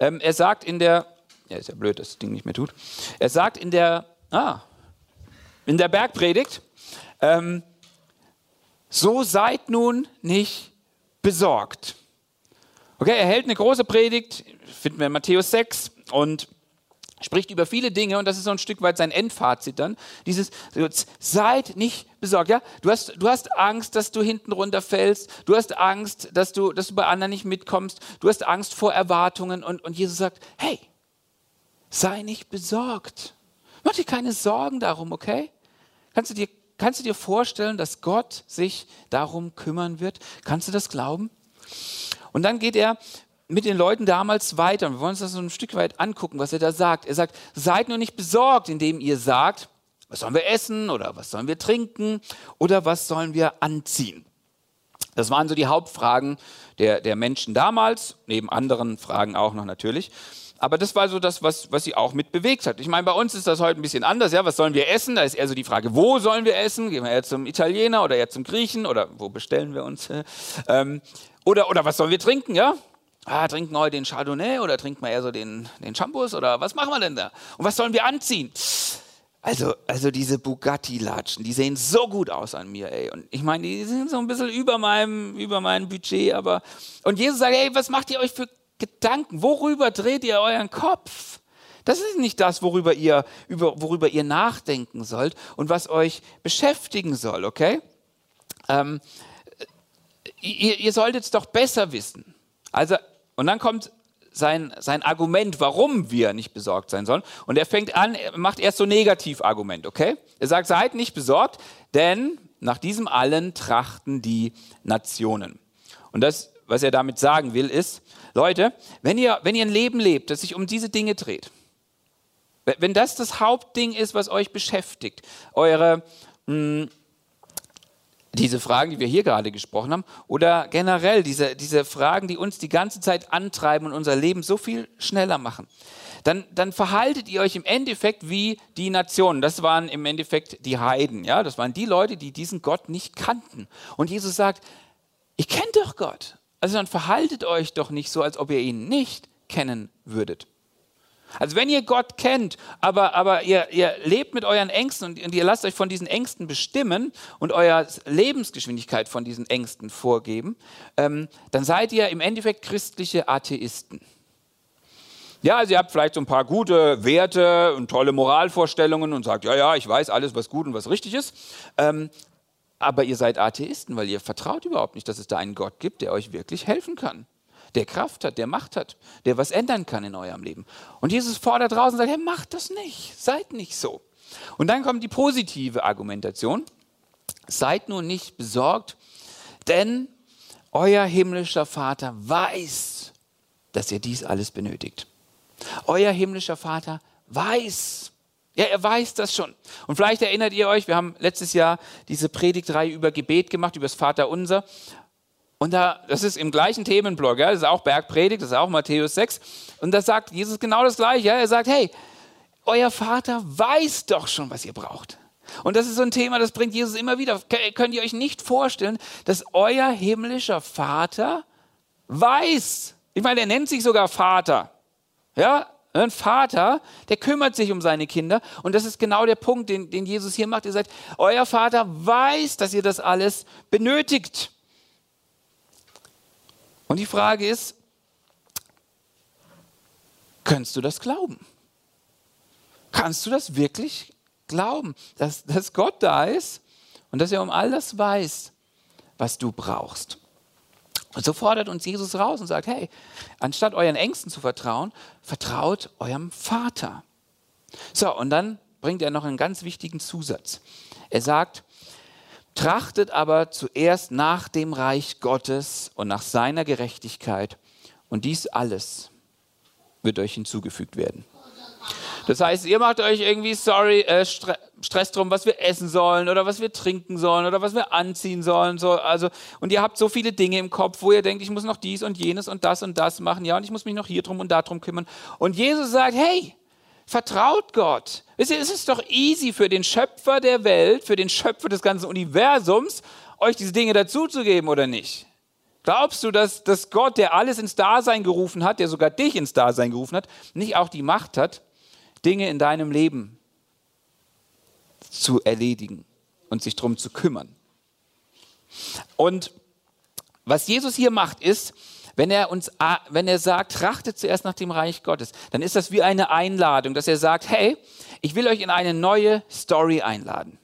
Ähm, 0.00 0.18
er 0.20 0.32
sagt 0.32 0.64
in 0.64 0.78
der, 0.78 1.06
ja, 1.50 1.58
ist 1.58 1.68
ja 1.68 1.74
blöd, 1.74 1.98
dass 1.98 2.08
das 2.08 2.18
Ding 2.18 2.32
nicht 2.32 2.46
mehr 2.46 2.54
tut. 2.54 2.72
Er 3.18 3.28
sagt 3.28 3.58
in 3.58 3.70
der, 3.70 4.06
ah, 4.30 4.60
in 5.66 5.76
der 5.76 5.88
Bergpredigt, 5.88 6.62
ähm, 7.20 7.62
so 8.88 9.22
seid 9.22 9.68
nun 9.68 10.08
nicht 10.22 10.72
besorgt. 11.20 11.96
Okay, 12.98 13.18
er 13.18 13.26
hält 13.26 13.44
eine 13.44 13.54
große 13.54 13.84
Predigt, 13.84 14.46
finden 14.64 14.98
wir 14.98 15.08
in 15.08 15.12
Matthäus 15.12 15.50
6 15.50 15.90
und 16.10 16.48
spricht 17.26 17.50
über 17.50 17.66
viele 17.66 17.90
Dinge 17.90 18.18
und 18.18 18.24
das 18.24 18.38
ist 18.38 18.44
so 18.44 18.50
ein 18.50 18.58
Stück 18.58 18.80
weit 18.82 18.96
sein 18.96 19.10
Endfazit 19.10 19.80
dann. 19.80 19.96
Dieses, 20.26 20.52
seid 21.18 21.76
nicht 21.76 22.08
besorgt, 22.20 22.48
ja? 22.48 22.62
Du 22.82 22.90
hast, 22.90 23.14
du 23.16 23.28
hast 23.28 23.58
Angst, 23.58 23.96
dass 23.96 24.12
du 24.12 24.22
hinten 24.22 24.52
runterfällst. 24.52 25.28
Du 25.44 25.56
hast 25.56 25.76
Angst, 25.76 26.30
dass 26.32 26.52
du, 26.52 26.72
dass 26.72 26.86
du 26.86 26.94
bei 26.94 27.04
anderen 27.04 27.30
nicht 27.30 27.44
mitkommst. 27.44 27.98
Du 28.20 28.28
hast 28.28 28.46
Angst 28.46 28.74
vor 28.74 28.94
Erwartungen 28.94 29.64
und, 29.64 29.84
und 29.84 29.98
Jesus 29.98 30.18
sagt, 30.18 30.38
hey, 30.56 30.78
sei 31.90 32.22
nicht 32.22 32.48
besorgt. 32.48 33.34
Mach 33.82 33.92
dir 33.92 34.04
keine 34.04 34.32
Sorgen 34.32 34.78
darum, 34.78 35.10
okay? 35.10 35.50
Kannst 36.14 36.30
du 36.30 36.34
dir, 36.34 36.48
kannst 36.78 37.00
du 37.00 37.04
dir 37.04 37.14
vorstellen, 37.14 37.76
dass 37.76 38.02
Gott 38.02 38.44
sich 38.46 38.86
darum 39.10 39.56
kümmern 39.56 39.98
wird? 39.98 40.20
Kannst 40.44 40.68
du 40.68 40.72
das 40.72 40.88
glauben? 40.88 41.30
Und 42.32 42.42
dann 42.42 42.60
geht 42.60 42.76
er 42.76 42.98
mit 43.48 43.64
den 43.64 43.76
Leuten 43.76 44.06
damals 44.06 44.56
weiter. 44.56 44.90
Wir 44.90 45.00
wollen 45.00 45.10
uns 45.10 45.20
das 45.20 45.32
so 45.32 45.38
ein 45.38 45.50
Stück 45.50 45.74
weit 45.74 46.00
angucken, 46.00 46.38
was 46.38 46.52
er 46.52 46.58
da 46.58 46.72
sagt. 46.72 47.06
Er 47.06 47.14
sagt, 47.14 47.36
seid 47.54 47.88
nur 47.88 47.98
nicht 47.98 48.16
besorgt, 48.16 48.68
indem 48.68 49.00
ihr 49.00 49.18
sagt, 49.18 49.68
was 50.08 50.20
sollen 50.20 50.34
wir 50.34 50.46
essen 50.46 50.90
oder 50.90 51.16
was 51.16 51.30
sollen 51.30 51.48
wir 51.48 51.58
trinken 51.58 52.20
oder 52.58 52.84
was 52.84 53.08
sollen 53.08 53.34
wir 53.34 53.54
anziehen. 53.62 54.24
Das 55.14 55.30
waren 55.30 55.48
so 55.48 55.54
die 55.54 55.66
Hauptfragen 55.66 56.36
der, 56.78 57.00
der 57.00 57.16
Menschen 57.16 57.54
damals, 57.54 58.16
neben 58.26 58.50
anderen 58.50 58.98
Fragen 58.98 59.34
auch 59.34 59.54
noch 59.54 59.64
natürlich. 59.64 60.10
Aber 60.58 60.78
das 60.78 60.94
war 60.94 61.08
so 61.08 61.18
das, 61.18 61.42
was, 61.42 61.70
was 61.70 61.84
sie 61.84 61.94
auch 61.94 62.14
mit 62.14 62.32
bewegt 62.32 62.66
hat. 62.66 62.80
Ich 62.80 62.88
meine, 62.88 63.04
bei 63.04 63.12
uns 63.12 63.34
ist 63.34 63.46
das 63.46 63.60
heute 63.60 63.78
ein 63.78 63.82
bisschen 63.82 64.04
anders. 64.04 64.32
Ja, 64.32 64.44
was 64.44 64.56
sollen 64.56 64.74
wir 64.74 64.88
essen? 64.88 65.14
Da 65.14 65.22
ist 65.22 65.34
eher 65.34 65.48
so 65.48 65.54
die 65.54 65.64
Frage, 65.64 65.94
wo 65.94 66.18
sollen 66.18 66.44
wir 66.44 66.56
essen? 66.56 66.90
Gehen 66.90 67.04
wir 67.04 67.10
eher 67.10 67.22
zum 67.22 67.46
Italiener 67.46 68.02
oder 68.02 68.16
eher 68.16 68.30
zum 68.30 68.42
Griechen 68.42 68.86
oder 68.86 69.08
wo 69.18 69.28
bestellen 69.28 69.74
wir 69.74 69.84
uns? 69.84 70.08
Ähm, 70.68 71.00
oder, 71.44 71.70
oder 71.70 71.84
was 71.84 71.96
sollen 71.96 72.10
wir 72.10 72.18
trinken? 72.18 72.54
Ja, 72.54 72.74
ah, 73.26 73.46
trinken 73.48 73.72
wir 73.72 73.80
heute 73.80 73.96
den 73.96 74.04
Chardonnay 74.04 74.60
oder 74.60 74.78
trinken 74.78 75.02
wir 75.02 75.10
eher 75.10 75.22
so 75.22 75.30
den, 75.30 75.68
den 75.80 75.94
Shampoos 75.94 76.34
oder 76.34 76.60
was 76.60 76.74
machen 76.74 76.90
wir 76.90 77.00
denn 77.00 77.16
da? 77.16 77.32
Und 77.58 77.64
was 77.64 77.76
sollen 77.76 77.92
wir 77.92 78.04
anziehen? 78.04 78.52
Also, 79.42 79.74
also 79.86 80.10
diese 80.10 80.38
Bugatti-Latschen, 80.38 81.44
die 81.44 81.52
sehen 81.52 81.76
so 81.76 82.08
gut 82.08 82.30
aus 82.30 82.54
an 82.54 82.68
mir, 82.68 82.90
ey. 82.90 83.10
Und 83.10 83.28
ich 83.30 83.42
meine, 83.42 83.62
die 83.62 83.84
sind 83.84 84.10
so 84.10 84.18
ein 84.18 84.26
bisschen 84.26 84.48
über 84.48 84.76
meinem, 84.78 85.36
über 85.36 85.60
meinem 85.60 85.88
Budget, 85.88 86.34
aber. 86.34 86.62
Und 87.04 87.20
Jesus 87.20 87.38
sagt, 87.38 87.54
ey, 87.54 87.72
was 87.72 87.88
macht 87.88 88.10
ihr 88.10 88.18
euch 88.18 88.32
für 88.32 88.48
Gedanken? 88.78 89.42
Worüber 89.42 89.92
dreht 89.92 90.24
ihr 90.24 90.40
euren 90.40 90.68
Kopf? 90.68 91.38
Das 91.84 92.00
ist 92.00 92.18
nicht 92.18 92.40
das, 92.40 92.62
worüber 92.62 92.92
ihr, 92.94 93.24
über, 93.46 93.80
worüber 93.80 94.08
ihr 94.08 94.24
nachdenken 94.24 95.04
sollt 95.04 95.36
und 95.54 95.68
was 95.68 95.88
euch 95.88 96.22
beschäftigen 96.42 97.14
soll, 97.14 97.44
okay? 97.44 97.80
Ähm, 98.68 99.00
ihr, 100.40 100.80
ihr 100.80 100.92
solltet 100.92 101.22
es 101.22 101.30
doch 101.30 101.46
besser 101.46 101.92
wissen. 101.92 102.34
Also 102.72 102.96
und 103.36 103.46
dann 103.46 103.58
kommt 103.58 103.92
sein, 104.32 104.74
sein 104.78 105.02
Argument, 105.02 105.60
warum 105.60 106.10
wir 106.10 106.32
nicht 106.32 106.52
besorgt 106.52 106.90
sein 106.90 107.06
sollen. 107.06 107.22
Und 107.46 107.56
er 107.56 107.66
fängt 107.66 107.94
an, 107.96 108.14
er 108.14 108.36
macht 108.36 108.60
erst 108.60 108.78
so 108.78 108.84
Negativargument, 108.84 109.86
okay? 109.86 110.16
Er 110.38 110.46
sagt, 110.46 110.66
seid 110.66 110.94
nicht 110.94 111.14
besorgt, 111.14 111.58
denn 111.94 112.38
nach 112.60 112.78
diesem 112.78 113.08
allen 113.08 113.54
trachten 113.54 114.20
die 114.20 114.52
Nationen. 114.82 115.58
Und 116.12 116.20
das, 116.20 116.52
was 116.66 116.82
er 116.82 116.90
damit 116.90 117.18
sagen 117.18 117.54
will, 117.54 117.68
ist, 117.68 118.02
Leute, 118.34 118.72
wenn 119.02 119.16
ihr, 119.18 119.38
wenn 119.42 119.54
ihr 119.54 119.64
ein 119.64 119.70
Leben 119.70 120.00
lebt, 120.00 120.30
das 120.30 120.42
sich 120.42 120.54
um 120.54 120.66
diese 120.66 120.90
Dinge 120.90 121.14
dreht, 121.14 121.50
wenn 122.78 122.94
das 122.94 123.14
das 123.14 123.40
Hauptding 123.40 123.94
ist, 123.94 124.14
was 124.14 124.28
euch 124.28 124.52
beschäftigt, 124.52 125.22
eure 125.52 126.02
mh, 126.46 126.54
hm, 126.54 126.90
diese 128.36 128.60
Fragen, 128.60 128.92
die 128.92 129.00
wir 129.00 129.06
hier 129.06 129.22
gerade 129.22 129.50
gesprochen 129.50 129.92
haben, 129.92 130.04
oder 130.28 130.68
generell 130.68 131.22
diese, 131.22 131.56
diese 131.56 131.84
Fragen, 131.84 132.28
die 132.28 132.36
uns 132.36 132.58
die 132.58 132.68
ganze 132.68 133.00
Zeit 133.00 133.32
antreiben 133.32 133.86
und 133.86 133.92
unser 133.92 134.16
Leben 134.16 134.42
so 134.42 134.56
viel 134.56 134.88
schneller 134.98 135.38
machen, 135.38 135.66
dann, 136.24 136.44
dann 136.52 136.72
verhaltet 136.72 137.28
ihr 137.28 137.40
euch 137.40 137.54
im 137.56 137.64
Endeffekt 137.64 138.28
wie 138.28 138.58
die 138.76 138.90
Nationen. 138.90 139.40
Das 139.40 139.62
waren 139.62 139.88
im 139.88 140.04
Endeffekt 140.06 140.64
die 140.66 140.78
Heiden. 140.78 141.24
Ja? 141.24 141.42
Das 141.42 141.56
waren 141.56 141.72
die 141.72 141.84
Leute, 141.84 142.16
die 142.16 142.32
diesen 142.32 142.62
Gott 142.62 142.88
nicht 142.88 143.14
kannten. 143.14 143.68
Und 143.96 144.10
Jesus 144.10 144.34
sagt, 144.34 144.64
ihr 145.36 145.44
kennt 145.44 145.74
doch 145.74 145.94
Gott. 145.94 146.38
Also 146.60 146.76
dann 146.76 146.88
verhaltet 146.88 147.44
euch 147.44 147.74
doch 147.74 147.90
nicht 147.90 148.10
so, 148.10 148.22
als 148.22 148.38
ob 148.38 148.50
ihr 148.50 148.58
ihn 148.58 148.88
nicht 148.88 149.28
kennen 149.48 149.90
würdet. 150.04 150.48
Also 151.38 151.56
wenn 151.56 151.68
ihr 151.68 151.82
Gott 151.82 152.16
kennt, 152.16 152.56
aber, 152.80 153.14
aber 153.14 153.42
ihr, 153.42 153.68
ihr 153.70 153.94
lebt 154.04 154.34
mit 154.34 154.44
euren 154.44 154.70
Ängsten 154.70 155.10
und, 155.10 155.22
und 155.22 155.34
ihr 155.34 155.44
lasst 155.44 155.64
euch 155.64 155.74
von 155.74 155.88
diesen 155.88 156.06
Ängsten 156.06 156.46
bestimmen 156.46 157.12
und 157.38 157.52
eure 157.52 157.86
Lebensgeschwindigkeit 158.06 159.08
von 159.08 159.24
diesen 159.24 159.48
Ängsten 159.48 159.90
vorgeben, 159.90 160.56
ähm, 160.96 161.28
dann 161.50 161.64
seid 161.64 161.92
ihr 161.92 162.08
im 162.08 162.20
Endeffekt 162.20 162.62
christliche 162.62 163.28
Atheisten. 163.28 164.00
Ja, 165.42 165.58
also 165.58 165.72
ihr 165.72 165.78
habt 165.78 165.92
vielleicht 165.92 166.14
so 166.14 166.20
ein 166.20 166.26
paar 166.26 166.44
gute 166.44 167.04
Werte 167.04 167.74
und 167.74 167.90
tolle 167.90 168.12
Moralvorstellungen 168.12 169.12
und 169.12 169.24
sagt, 169.24 169.44
ja, 169.44 169.54
ja, 169.54 169.76
ich 169.76 169.86
weiß 169.86 170.10
alles, 170.10 170.34
was 170.34 170.48
gut 170.48 170.66
und 170.66 170.74
was 170.74 170.88
richtig 170.90 171.14
ist. 171.14 171.36
Ähm, 171.76 172.10
aber 172.78 173.04
ihr 173.04 173.16
seid 173.16 173.38
Atheisten, 173.38 173.96
weil 173.96 174.08
ihr 174.08 174.20
vertraut 174.20 174.64
überhaupt 174.64 174.94
nicht, 174.94 175.08
dass 175.08 175.18
es 175.18 175.26
da 175.26 175.36
einen 175.36 175.54
Gott 175.54 175.78
gibt, 175.78 176.02
der 176.02 176.12
euch 176.12 176.32
wirklich 176.32 176.66
helfen 176.66 176.96
kann 176.96 177.26
der 177.76 177.86
Kraft 177.86 178.24
hat, 178.24 178.38
der 178.38 178.46
Macht 178.46 178.76
hat, 178.76 178.96
der 179.24 179.36
was 179.36 179.50
ändern 179.50 179.86
kann 179.86 180.04
in 180.04 180.14
eurem 180.14 180.42
Leben. 180.42 180.66
Und 181.00 181.12
Jesus 181.12 181.36
fordert 181.36 181.72
draußen 181.72 181.98
und 181.98 181.98
sagt, 181.98 182.10
hey, 182.10 182.18
macht 182.18 182.54
das 182.54 182.70
nicht, 182.70 183.14
seid 183.18 183.52
nicht 183.52 183.76
so. 183.76 184.00
Und 184.58 184.66
dann 184.68 184.82
kommt 184.82 185.02
die 185.02 185.08
positive 185.08 185.84
Argumentation. 185.84 186.64
seid 187.48 187.88
nun 187.88 188.06
nicht 188.06 188.36
besorgt, 188.36 188.96
denn 189.68 190.08
euer 190.72 191.04
himmlischer 191.04 191.66
Vater 191.66 192.14
weiß, 192.16 193.12
dass 193.72 193.92
ihr 193.92 193.98
dies 193.98 194.24
alles 194.24 194.50
benötigt. 194.50 195.06
Euer 195.86 196.12
himmlischer 196.12 196.56
Vater 196.56 197.00
weiß. 197.28 198.12
Ja, 198.54 198.64
er 198.64 198.82
weiß 198.82 199.14
das 199.14 199.34
schon. 199.34 199.54
Und 199.86 199.96
vielleicht 199.96 200.22
erinnert 200.22 200.52
ihr 200.52 200.68
euch, 200.68 200.88
wir 200.88 200.96
haben 200.96 201.14
letztes 201.18 201.52
Jahr 201.52 201.78
diese 202.08 202.28
Predigtreihe 202.28 202.90
über 202.90 203.10
Gebet 203.10 203.50
gemacht, 203.50 203.76
über 203.76 203.84
das 203.84 203.94
Vaterunser. 203.94 204.64
Und 205.58 205.72
da, 205.72 206.04
das 206.08 206.22
ist 206.22 206.36
im 206.36 206.50
gleichen 206.50 206.84
Themenblock, 206.84 207.38
ja, 207.38 207.50
das 207.50 207.60
ist 207.60 207.64
auch 207.64 207.80
Bergpredigt, 207.80 208.42
das 208.42 208.50
ist 208.50 208.56
auch 208.56 208.68
Matthäus 208.68 209.14
6. 209.14 209.40
Und 209.80 209.92
da 209.92 210.02
sagt 210.02 210.30
Jesus 210.32 210.58
genau 210.58 210.84
das 210.84 210.96
Gleiche. 210.96 211.28
Ja. 211.28 211.34
Er 211.34 211.48
sagt, 211.48 211.68
hey, 211.68 211.90
euer 212.66 212.90
Vater 212.90 213.42
weiß 213.44 214.06
doch 214.06 214.28
schon, 214.28 214.50
was 214.50 214.64
ihr 214.64 214.74
braucht. 214.74 215.18
Und 215.64 215.76
das 215.76 215.86
ist 215.86 215.96
so 215.96 216.02
ein 216.02 216.10
Thema, 216.10 216.38
das 216.38 216.52
bringt 216.52 216.74
Jesus 216.74 216.96
immer 216.96 217.18
wieder. 217.18 217.40
Könnt 217.74 217.94
ihr 217.94 218.02
euch 218.02 218.12
nicht 218.12 218.42
vorstellen, 218.42 218.98
dass 219.24 219.44
euer 219.52 219.88
himmlischer 219.88 220.60
Vater 220.60 221.44
weiß. 222.08 222.94
Ich 223.14 223.22
meine, 223.22 223.40
er 223.40 223.46
nennt 223.46 223.68
sich 223.68 223.82
sogar 223.82 224.08
Vater. 224.08 224.70
Ja, 225.36 225.66
ein 225.92 226.10
Vater, 226.10 226.82
der 227.08 227.16
kümmert 227.16 227.56
sich 227.56 227.72
um 227.72 227.80
seine 227.80 228.06
Kinder. 228.06 228.42
Und 228.62 228.74
das 228.74 228.84
ist 228.84 228.98
genau 228.98 229.24
der 229.24 229.36
Punkt, 229.36 229.70
den, 229.70 229.90
den 229.90 230.04
Jesus 230.04 230.34
hier 230.34 230.46
macht. 230.46 230.66
Er 230.66 230.72
sagt, 230.72 230.90
euer 231.16 231.46
Vater 231.46 231.86
weiß, 231.88 232.56
dass 232.58 232.74
ihr 232.74 232.82
das 232.82 233.00
alles 233.00 233.46
benötigt. 233.70 234.50
Und 236.88 236.98
die 236.98 237.06
Frage 237.06 237.48
ist, 237.48 237.74
kannst 240.44 240.76
du 240.76 240.80
das 240.80 241.00
glauben? 241.00 241.38
Kannst 242.92 243.26
du 243.26 243.30
das 243.30 243.56
wirklich 243.56 244.12
glauben, 244.46 244.94
dass, 245.16 245.44
dass 245.44 245.72
Gott 245.72 246.02
da 246.02 246.24
ist 246.24 246.62
und 247.10 247.18
dass 247.18 247.32
er 247.32 247.42
um 247.42 247.50
all 247.50 247.70
das 247.70 247.98
weiß, 247.98 248.52
was 249.18 249.38
du 249.38 249.52
brauchst? 249.52 250.18
Und 251.14 251.24
so 251.24 251.32
fordert 251.32 251.68
uns 251.68 251.84
Jesus 251.84 252.14
raus 252.14 252.40
und 252.40 252.46
sagt, 252.46 252.66
hey, 252.66 252.90
anstatt 253.40 253.74
euren 253.74 253.96
Ängsten 253.96 254.30
zu 254.30 254.40
vertrauen, 254.40 254.92
vertraut 255.22 255.90
eurem 255.98 256.30
Vater. 256.30 257.02
So, 257.92 258.14
und 258.14 258.30
dann 258.30 258.58
bringt 258.80 259.02
er 259.02 259.10
noch 259.10 259.24
einen 259.24 259.38
ganz 259.38 259.62
wichtigen 259.62 259.98
Zusatz. 259.98 260.60
Er 261.08 261.22
sagt, 261.22 261.64
trachtet 262.56 263.10
aber 263.10 263.50
zuerst 263.50 264.10
nach 264.10 264.48
dem 264.48 264.72
Reich 264.72 265.20
Gottes 265.20 265.92
und 265.94 266.08
nach 266.08 266.22
seiner 266.22 266.64
Gerechtigkeit 266.64 267.58
und 268.08 268.24
dies 268.24 268.46
alles 268.46 269.10
wird 270.02 270.18
euch 270.18 270.34
hinzugefügt 270.34 270.96
werden. 270.96 271.24
Das 272.26 272.40
heißt, 272.40 272.66
ihr 272.66 272.80
macht 272.80 272.98
euch 273.00 273.20
irgendwie 273.20 273.54
sorry, 273.54 274.00
äh, 274.00 274.24
Stress 274.24 275.12
drum, 275.12 275.30
was 275.30 275.46
wir 275.46 275.60
essen 275.62 275.88
sollen 275.88 276.28
oder 276.28 276.44
was 276.44 276.60
wir 276.60 276.72
trinken 276.72 277.18
sollen 277.18 277.46
oder 277.46 277.62
was 277.62 277.74
wir 277.74 277.92
anziehen 277.92 278.42
sollen. 278.42 278.78
So, 278.78 278.92
also, 278.92 279.28
und 279.60 279.72
ihr 279.72 279.80
habt 279.80 279.96
so 279.96 280.08
viele 280.08 280.32
Dinge 280.32 280.58
im 280.58 280.68
Kopf, 280.68 281.02
wo 281.02 281.12
ihr 281.12 281.22
denkt, 281.22 281.42
ich 281.42 281.50
muss 281.50 281.62
noch 281.62 281.76
dies 281.76 282.02
und 282.02 282.18
jenes 282.18 282.48
und 282.48 282.64
das 282.64 282.82
und 282.82 282.98
das 282.98 283.20
machen. 283.20 283.44
Ja, 283.44 283.56
und 283.56 283.64
ich 283.64 283.70
muss 283.70 283.84
mich 283.84 283.94
noch 283.94 284.08
hier 284.08 284.22
drum 284.22 284.40
und 284.40 284.50
da 284.50 284.62
drum 284.62 284.80
kümmern. 284.80 285.06
Und 285.38 285.56
Jesus 285.56 285.92
sagt, 285.92 286.14
hey, 286.14 286.54
vertraut 287.06 287.72
Gott. 287.72 288.24
Wisst 288.36 288.50
ihr, 288.50 288.60
es 288.60 288.70
ist 288.70 288.88
doch 288.88 289.02
easy 289.08 289.52
für 289.52 289.68
den 289.68 289.82
Schöpfer 289.82 290.40
der 290.40 290.62
Welt, 290.64 291.04
für 291.04 291.16
den 291.16 291.28
Schöpfer 291.28 291.68
des 291.68 291.80
ganzen 291.80 292.06
Universums, 292.06 293.02
euch 293.38 293.56
diese 293.56 293.72
Dinge 293.72 293.92
dazuzugeben 293.92 294.68
oder 294.68 294.86
nicht? 294.86 295.26
Glaubst 295.82 296.24
du, 296.24 296.30
dass, 296.30 296.64
dass 296.64 296.90
Gott, 296.90 297.16
der 297.16 297.32
alles 297.32 297.58
ins 297.58 297.76
Dasein 297.76 298.24
gerufen 298.24 298.64
hat, 298.64 298.80
der 298.80 298.88
sogar 298.88 299.08
dich 299.08 299.36
ins 299.36 299.52
Dasein 299.52 299.90
gerufen 299.90 300.16
hat, 300.16 300.26
nicht 300.52 300.76
auch 300.76 300.88
die 300.88 301.02
Macht 301.02 301.36
hat, 301.36 301.62
Dinge 302.24 302.48
in 302.50 302.58
deinem 302.58 302.90
Leben 302.90 303.38
zu 305.08 305.40
erledigen 305.42 306.04
und 306.50 306.62
sich 306.62 306.76
darum 306.76 306.96
zu 306.96 307.10
kümmern. 307.10 307.54
Und 309.16 309.52
was 310.44 310.66
Jesus 310.66 310.96
hier 310.96 311.10
macht, 311.10 311.40
ist, 311.40 311.72
wenn 312.16 312.30
er 312.30 312.50
uns, 312.50 312.70
wenn 313.10 313.28
er 313.28 313.38
sagt, 313.38 313.72
trachtet 313.72 314.18
zuerst 314.18 314.44
nach 314.44 314.54
dem 314.54 314.70
Reich 314.70 315.02
Gottes, 315.02 315.32
dann 315.50 315.62
ist 315.62 315.76
das 315.76 315.92
wie 315.92 316.02
eine 316.02 316.30
Einladung, 316.30 316.94
dass 316.94 317.06
er 317.06 317.18
sagt, 317.18 317.48
hey, 317.48 317.76
ich 318.22 318.34
will 318.34 318.48
euch 318.48 318.60
in 318.60 318.70
eine 318.70 318.94
neue 318.94 319.42
Story 319.50 320.00
einladen. 320.00 320.58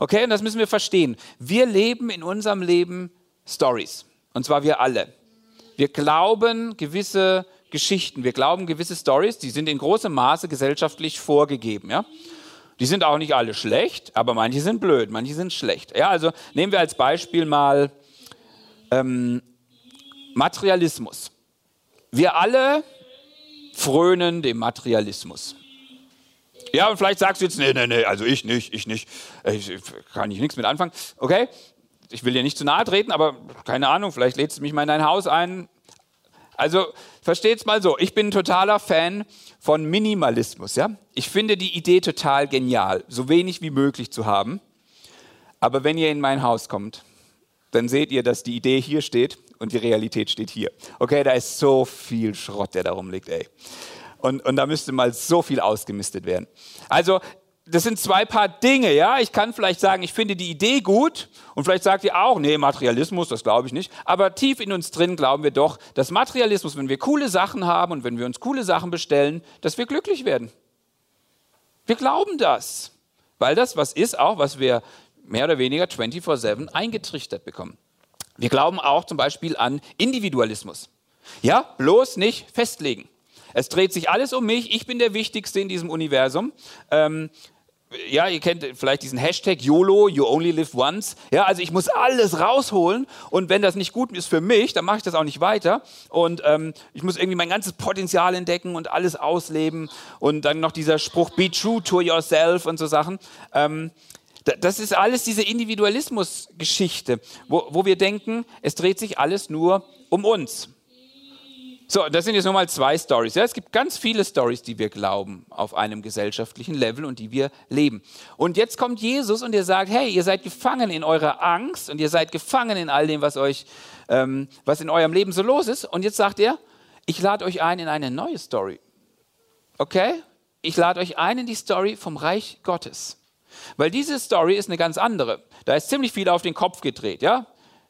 Okay, 0.00 0.24
und 0.24 0.30
das 0.30 0.42
müssen 0.42 0.58
wir 0.58 0.66
verstehen. 0.66 1.16
Wir 1.38 1.66
leben 1.66 2.10
in 2.10 2.22
unserem 2.22 2.62
Leben 2.62 3.10
Stories. 3.46 4.04
Und 4.34 4.44
zwar 4.44 4.62
wir 4.62 4.80
alle. 4.80 5.12
Wir 5.76 5.88
glauben 5.88 6.76
gewisse 6.76 7.46
Geschichten. 7.70 8.24
Wir 8.24 8.32
glauben 8.32 8.66
gewisse 8.66 8.96
Stories, 8.96 9.38
die 9.38 9.50
sind 9.50 9.68
in 9.68 9.78
großem 9.78 10.12
Maße 10.12 10.48
gesellschaftlich 10.48 11.20
vorgegeben. 11.20 11.90
Ja? 11.90 12.04
Die 12.80 12.86
sind 12.86 13.04
auch 13.04 13.18
nicht 13.18 13.34
alle 13.34 13.54
schlecht, 13.54 14.16
aber 14.16 14.34
manche 14.34 14.60
sind 14.60 14.80
blöd, 14.80 15.10
manche 15.10 15.34
sind 15.34 15.52
schlecht. 15.52 15.96
Ja, 15.96 16.08
also 16.08 16.32
nehmen 16.54 16.72
wir 16.72 16.80
als 16.80 16.94
Beispiel 16.94 17.44
mal 17.44 17.90
ähm, 18.90 19.42
Materialismus. 20.38 21.32
Wir 22.12 22.36
alle 22.36 22.84
frönen 23.74 24.40
dem 24.40 24.56
Materialismus. 24.58 25.56
Ja, 26.72 26.88
und 26.88 26.96
vielleicht 26.96 27.18
sagst 27.18 27.42
du 27.42 27.46
jetzt, 27.46 27.58
nee, 27.58 27.72
nee, 27.72 27.86
nee, 27.88 28.04
also 28.04 28.24
ich 28.24 28.44
nicht, 28.44 28.72
ich 28.72 28.86
nicht, 28.86 29.08
ich 29.44 29.72
kann 30.12 30.30
ich 30.30 30.38
nichts 30.38 30.56
mit 30.56 30.64
anfangen. 30.64 30.92
Okay, 31.16 31.48
ich 32.10 32.22
will 32.24 32.32
dir 32.32 32.44
nicht 32.44 32.56
zu 32.56 32.64
nahe 32.64 32.84
treten, 32.84 33.10
aber 33.10 33.36
keine 33.64 33.88
Ahnung, 33.88 34.12
vielleicht 34.12 34.36
lädst 34.36 34.58
du 34.58 34.62
mich 34.62 34.72
mal 34.72 34.82
in 34.82 34.88
dein 34.88 35.04
Haus 35.04 35.26
ein, 35.26 35.68
also 36.56 36.86
versteht's 37.20 37.66
mal 37.66 37.82
so, 37.82 37.98
ich 37.98 38.14
bin 38.14 38.28
ein 38.28 38.30
totaler 38.30 38.78
Fan 38.78 39.24
von 39.58 39.84
Minimalismus, 39.86 40.76
ja? 40.76 40.90
Ich 41.14 41.28
finde 41.28 41.56
die 41.56 41.76
Idee 41.76 42.00
total 42.00 42.46
genial, 42.46 43.04
so 43.08 43.28
wenig 43.28 43.60
wie 43.60 43.70
möglich 43.70 44.12
zu 44.12 44.24
haben. 44.24 44.60
Aber 45.58 45.82
wenn 45.82 45.98
ihr 45.98 46.10
in 46.10 46.20
mein 46.20 46.42
Haus 46.42 46.68
kommt, 46.68 47.02
dann 47.72 47.88
seht 47.88 48.12
ihr, 48.12 48.22
dass 48.22 48.44
die 48.44 48.54
Idee 48.54 48.80
hier 48.80 49.02
steht 49.02 49.38
und 49.58 49.72
die 49.72 49.78
Realität 49.78 50.30
steht 50.30 50.50
hier. 50.50 50.70
Okay, 50.98 51.22
da 51.22 51.32
ist 51.32 51.58
so 51.58 51.84
viel 51.84 52.34
Schrott, 52.34 52.74
der 52.74 52.84
da 52.84 52.92
rumliegt, 52.92 53.28
ey. 53.28 53.46
Und, 54.18 54.44
und 54.44 54.56
da 54.56 54.66
müsste 54.66 54.92
mal 54.92 55.12
so 55.12 55.42
viel 55.42 55.60
ausgemistet 55.60 56.26
werden. 56.26 56.46
Also 56.88 57.20
das 57.70 57.82
sind 57.82 57.98
zwei 57.98 58.24
Paar 58.24 58.48
Dinge, 58.48 58.92
ja. 58.92 59.18
Ich 59.18 59.32
kann 59.32 59.52
vielleicht 59.52 59.80
sagen, 59.80 60.02
ich 60.02 60.12
finde 60.12 60.36
die 60.36 60.50
Idee 60.50 60.80
gut 60.80 61.28
und 61.54 61.64
vielleicht 61.64 61.84
sagt 61.84 62.04
ihr 62.04 62.16
auch, 62.16 62.38
nee, 62.38 62.56
Materialismus, 62.56 63.28
das 63.28 63.44
glaube 63.44 63.66
ich 63.66 63.72
nicht. 63.72 63.92
Aber 64.04 64.34
tief 64.34 64.60
in 64.60 64.72
uns 64.72 64.90
drin 64.90 65.16
glauben 65.16 65.42
wir 65.42 65.50
doch, 65.50 65.78
dass 65.94 66.10
Materialismus, 66.10 66.76
wenn 66.76 66.88
wir 66.88 66.98
coole 66.98 67.28
Sachen 67.28 67.66
haben 67.66 67.92
und 67.92 68.04
wenn 68.04 68.18
wir 68.18 68.26
uns 68.26 68.40
coole 68.40 68.64
Sachen 68.64 68.90
bestellen, 68.90 69.42
dass 69.60 69.76
wir 69.78 69.86
glücklich 69.86 70.24
werden. 70.24 70.50
Wir 71.86 71.96
glauben 71.96 72.38
das, 72.38 72.92
weil 73.38 73.54
das 73.54 73.76
was 73.76 73.92
ist 73.92 74.18
auch, 74.18 74.38
was 74.38 74.58
wir 74.58 74.82
mehr 75.24 75.44
oder 75.44 75.58
weniger 75.58 75.84
24/7 75.84 76.68
eingetrichtert 76.68 77.44
bekommen. 77.44 77.76
Wir 78.38 78.48
glauben 78.48 78.78
auch 78.78 79.04
zum 79.04 79.16
Beispiel 79.16 79.56
an 79.56 79.80
Individualismus. 79.98 80.88
Ja, 81.42 81.74
bloß 81.76 82.16
nicht 82.16 82.46
festlegen. 82.52 83.08
Es 83.52 83.68
dreht 83.68 83.92
sich 83.92 84.08
alles 84.08 84.32
um 84.32 84.46
mich. 84.46 84.72
Ich 84.74 84.86
bin 84.86 84.98
der 84.98 85.12
Wichtigste 85.12 85.58
in 85.60 85.68
diesem 85.68 85.90
Universum. 85.90 86.52
Ähm, 86.92 87.30
ja, 88.08 88.28
ihr 88.28 88.38
kennt 88.38 88.64
vielleicht 88.74 89.02
diesen 89.02 89.18
Hashtag 89.18 89.62
YOLO, 89.62 90.08
you 90.08 90.24
only 90.26 90.50
live 90.50 90.74
once. 90.74 91.16
Ja, 91.32 91.44
also 91.44 91.62
ich 91.62 91.72
muss 91.72 91.88
alles 91.88 92.38
rausholen 92.38 93.06
und 93.30 93.48
wenn 93.48 93.62
das 93.62 93.74
nicht 93.74 93.92
gut 93.92 94.14
ist 94.16 94.26
für 94.26 94.40
mich, 94.40 94.74
dann 94.74 94.84
mache 94.84 94.98
ich 94.98 95.02
das 95.02 95.14
auch 95.14 95.24
nicht 95.24 95.40
weiter. 95.40 95.82
Und 96.10 96.42
ähm, 96.44 96.74
ich 96.92 97.02
muss 97.02 97.16
irgendwie 97.16 97.36
mein 97.36 97.48
ganzes 97.48 97.72
Potenzial 97.72 98.34
entdecken 98.34 98.76
und 98.76 98.90
alles 98.90 99.16
ausleben. 99.16 99.90
Und 100.20 100.42
dann 100.42 100.60
noch 100.60 100.72
dieser 100.72 100.98
Spruch, 100.98 101.30
be 101.30 101.50
true 101.50 101.82
to 101.82 102.00
yourself 102.00 102.66
und 102.66 102.78
so 102.78 102.86
Sachen. 102.86 103.18
Ähm, 103.54 103.90
das 104.60 104.78
ist 104.78 104.96
alles 104.96 105.24
diese 105.24 105.42
Individualismus-Geschichte, 105.42 107.20
wo, 107.48 107.66
wo 107.70 107.84
wir 107.84 107.96
denken, 107.96 108.44
es 108.62 108.74
dreht 108.74 108.98
sich 108.98 109.18
alles 109.18 109.50
nur 109.50 109.84
um 110.10 110.24
uns. 110.24 110.70
So, 111.90 112.06
das 112.10 112.26
sind 112.26 112.34
jetzt 112.34 112.44
nochmal 112.44 112.68
zwei 112.68 112.98
Stories. 112.98 113.34
Ja, 113.34 113.44
es 113.44 113.54
gibt 113.54 113.72
ganz 113.72 113.96
viele 113.96 114.22
Stories, 114.22 114.60
die 114.60 114.78
wir 114.78 114.90
glauben 114.90 115.46
auf 115.48 115.74
einem 115.74 116.02
gesellschaftlichen 116.02 116.74
Level 116.74 117.06
und 117.06 117.18
die 117.18 117.30
wir 117.30 117.50
leben. 117.70 118.02
Und 118.36 118.58
jetzt 118.58 118.76
kommt 118.76 119.00
Jesus 119.00 119.42
und 119.42 119.54
er 119.54 119.64
sagt: 119.64 119.90
Hey, 119.90 120.10
ihr 120.10 120.22
seid 120.22 120.42
gefangen 120.42 120.90
in 120.90 121.02
eurer 121.02 121.42
Angst 121.42 121.88
und 121.88 121.98
ihr 121.98 122.10
seid 122.10 122.30
gefangen 122.30 122.76
in 122.76 122.90
all 122.90 123.06
dem, 123.06 123.22
was 123.22 123.38
euch, 123.38 123.64
ähm, 124.10 124.48
was 124.66 124.82
in 124.82 124.90
eurem 124.90 125.14
Leben 125.14 125.32
so 125.32 125.40
los 125.40 125.66
ist. 125.66 125.86
Und 125.86 126.02
jetzt 126.04 126.18
sagt 126.18 126.40
er: 126.40 126.58
Ich 127.06 127.22
lade 127.22 127.46
euch 127.46 127.62
ein 127.62 127.78
in 127.78 127.88
eine 127.88 128.10
neue 128.10 128.36
Story. 128.36 128.80
Okay? 129.78 130.12
Ich 130.60 130.76
lade 130.76 131.00
euch 131.00 131.16
ein 131.16 131.38
in 131.38 131.46
die 131.46 131.54
Story 131.54 131.96
vom 131.96 132.18
Reich 132.18 132.58
Gottes. 132.64 133.16
Weil 133.76 133.90
diese 133.90 134.18
Story 134.18 134.56
ist 134.56 134.68
eine 134.68 134.76
ganz 134.76 134.98
andere. 134.98 135.42
Da 135.64 135.74
ist 135.74 135.88
ziemlich 135.88 136.12
viel 136.12 136.28
auf 136.28 136.42
den 136.42 136.54
Kopf 136.54 136.80
gedreht, 136.80 137.22
ja? 137.22 137.46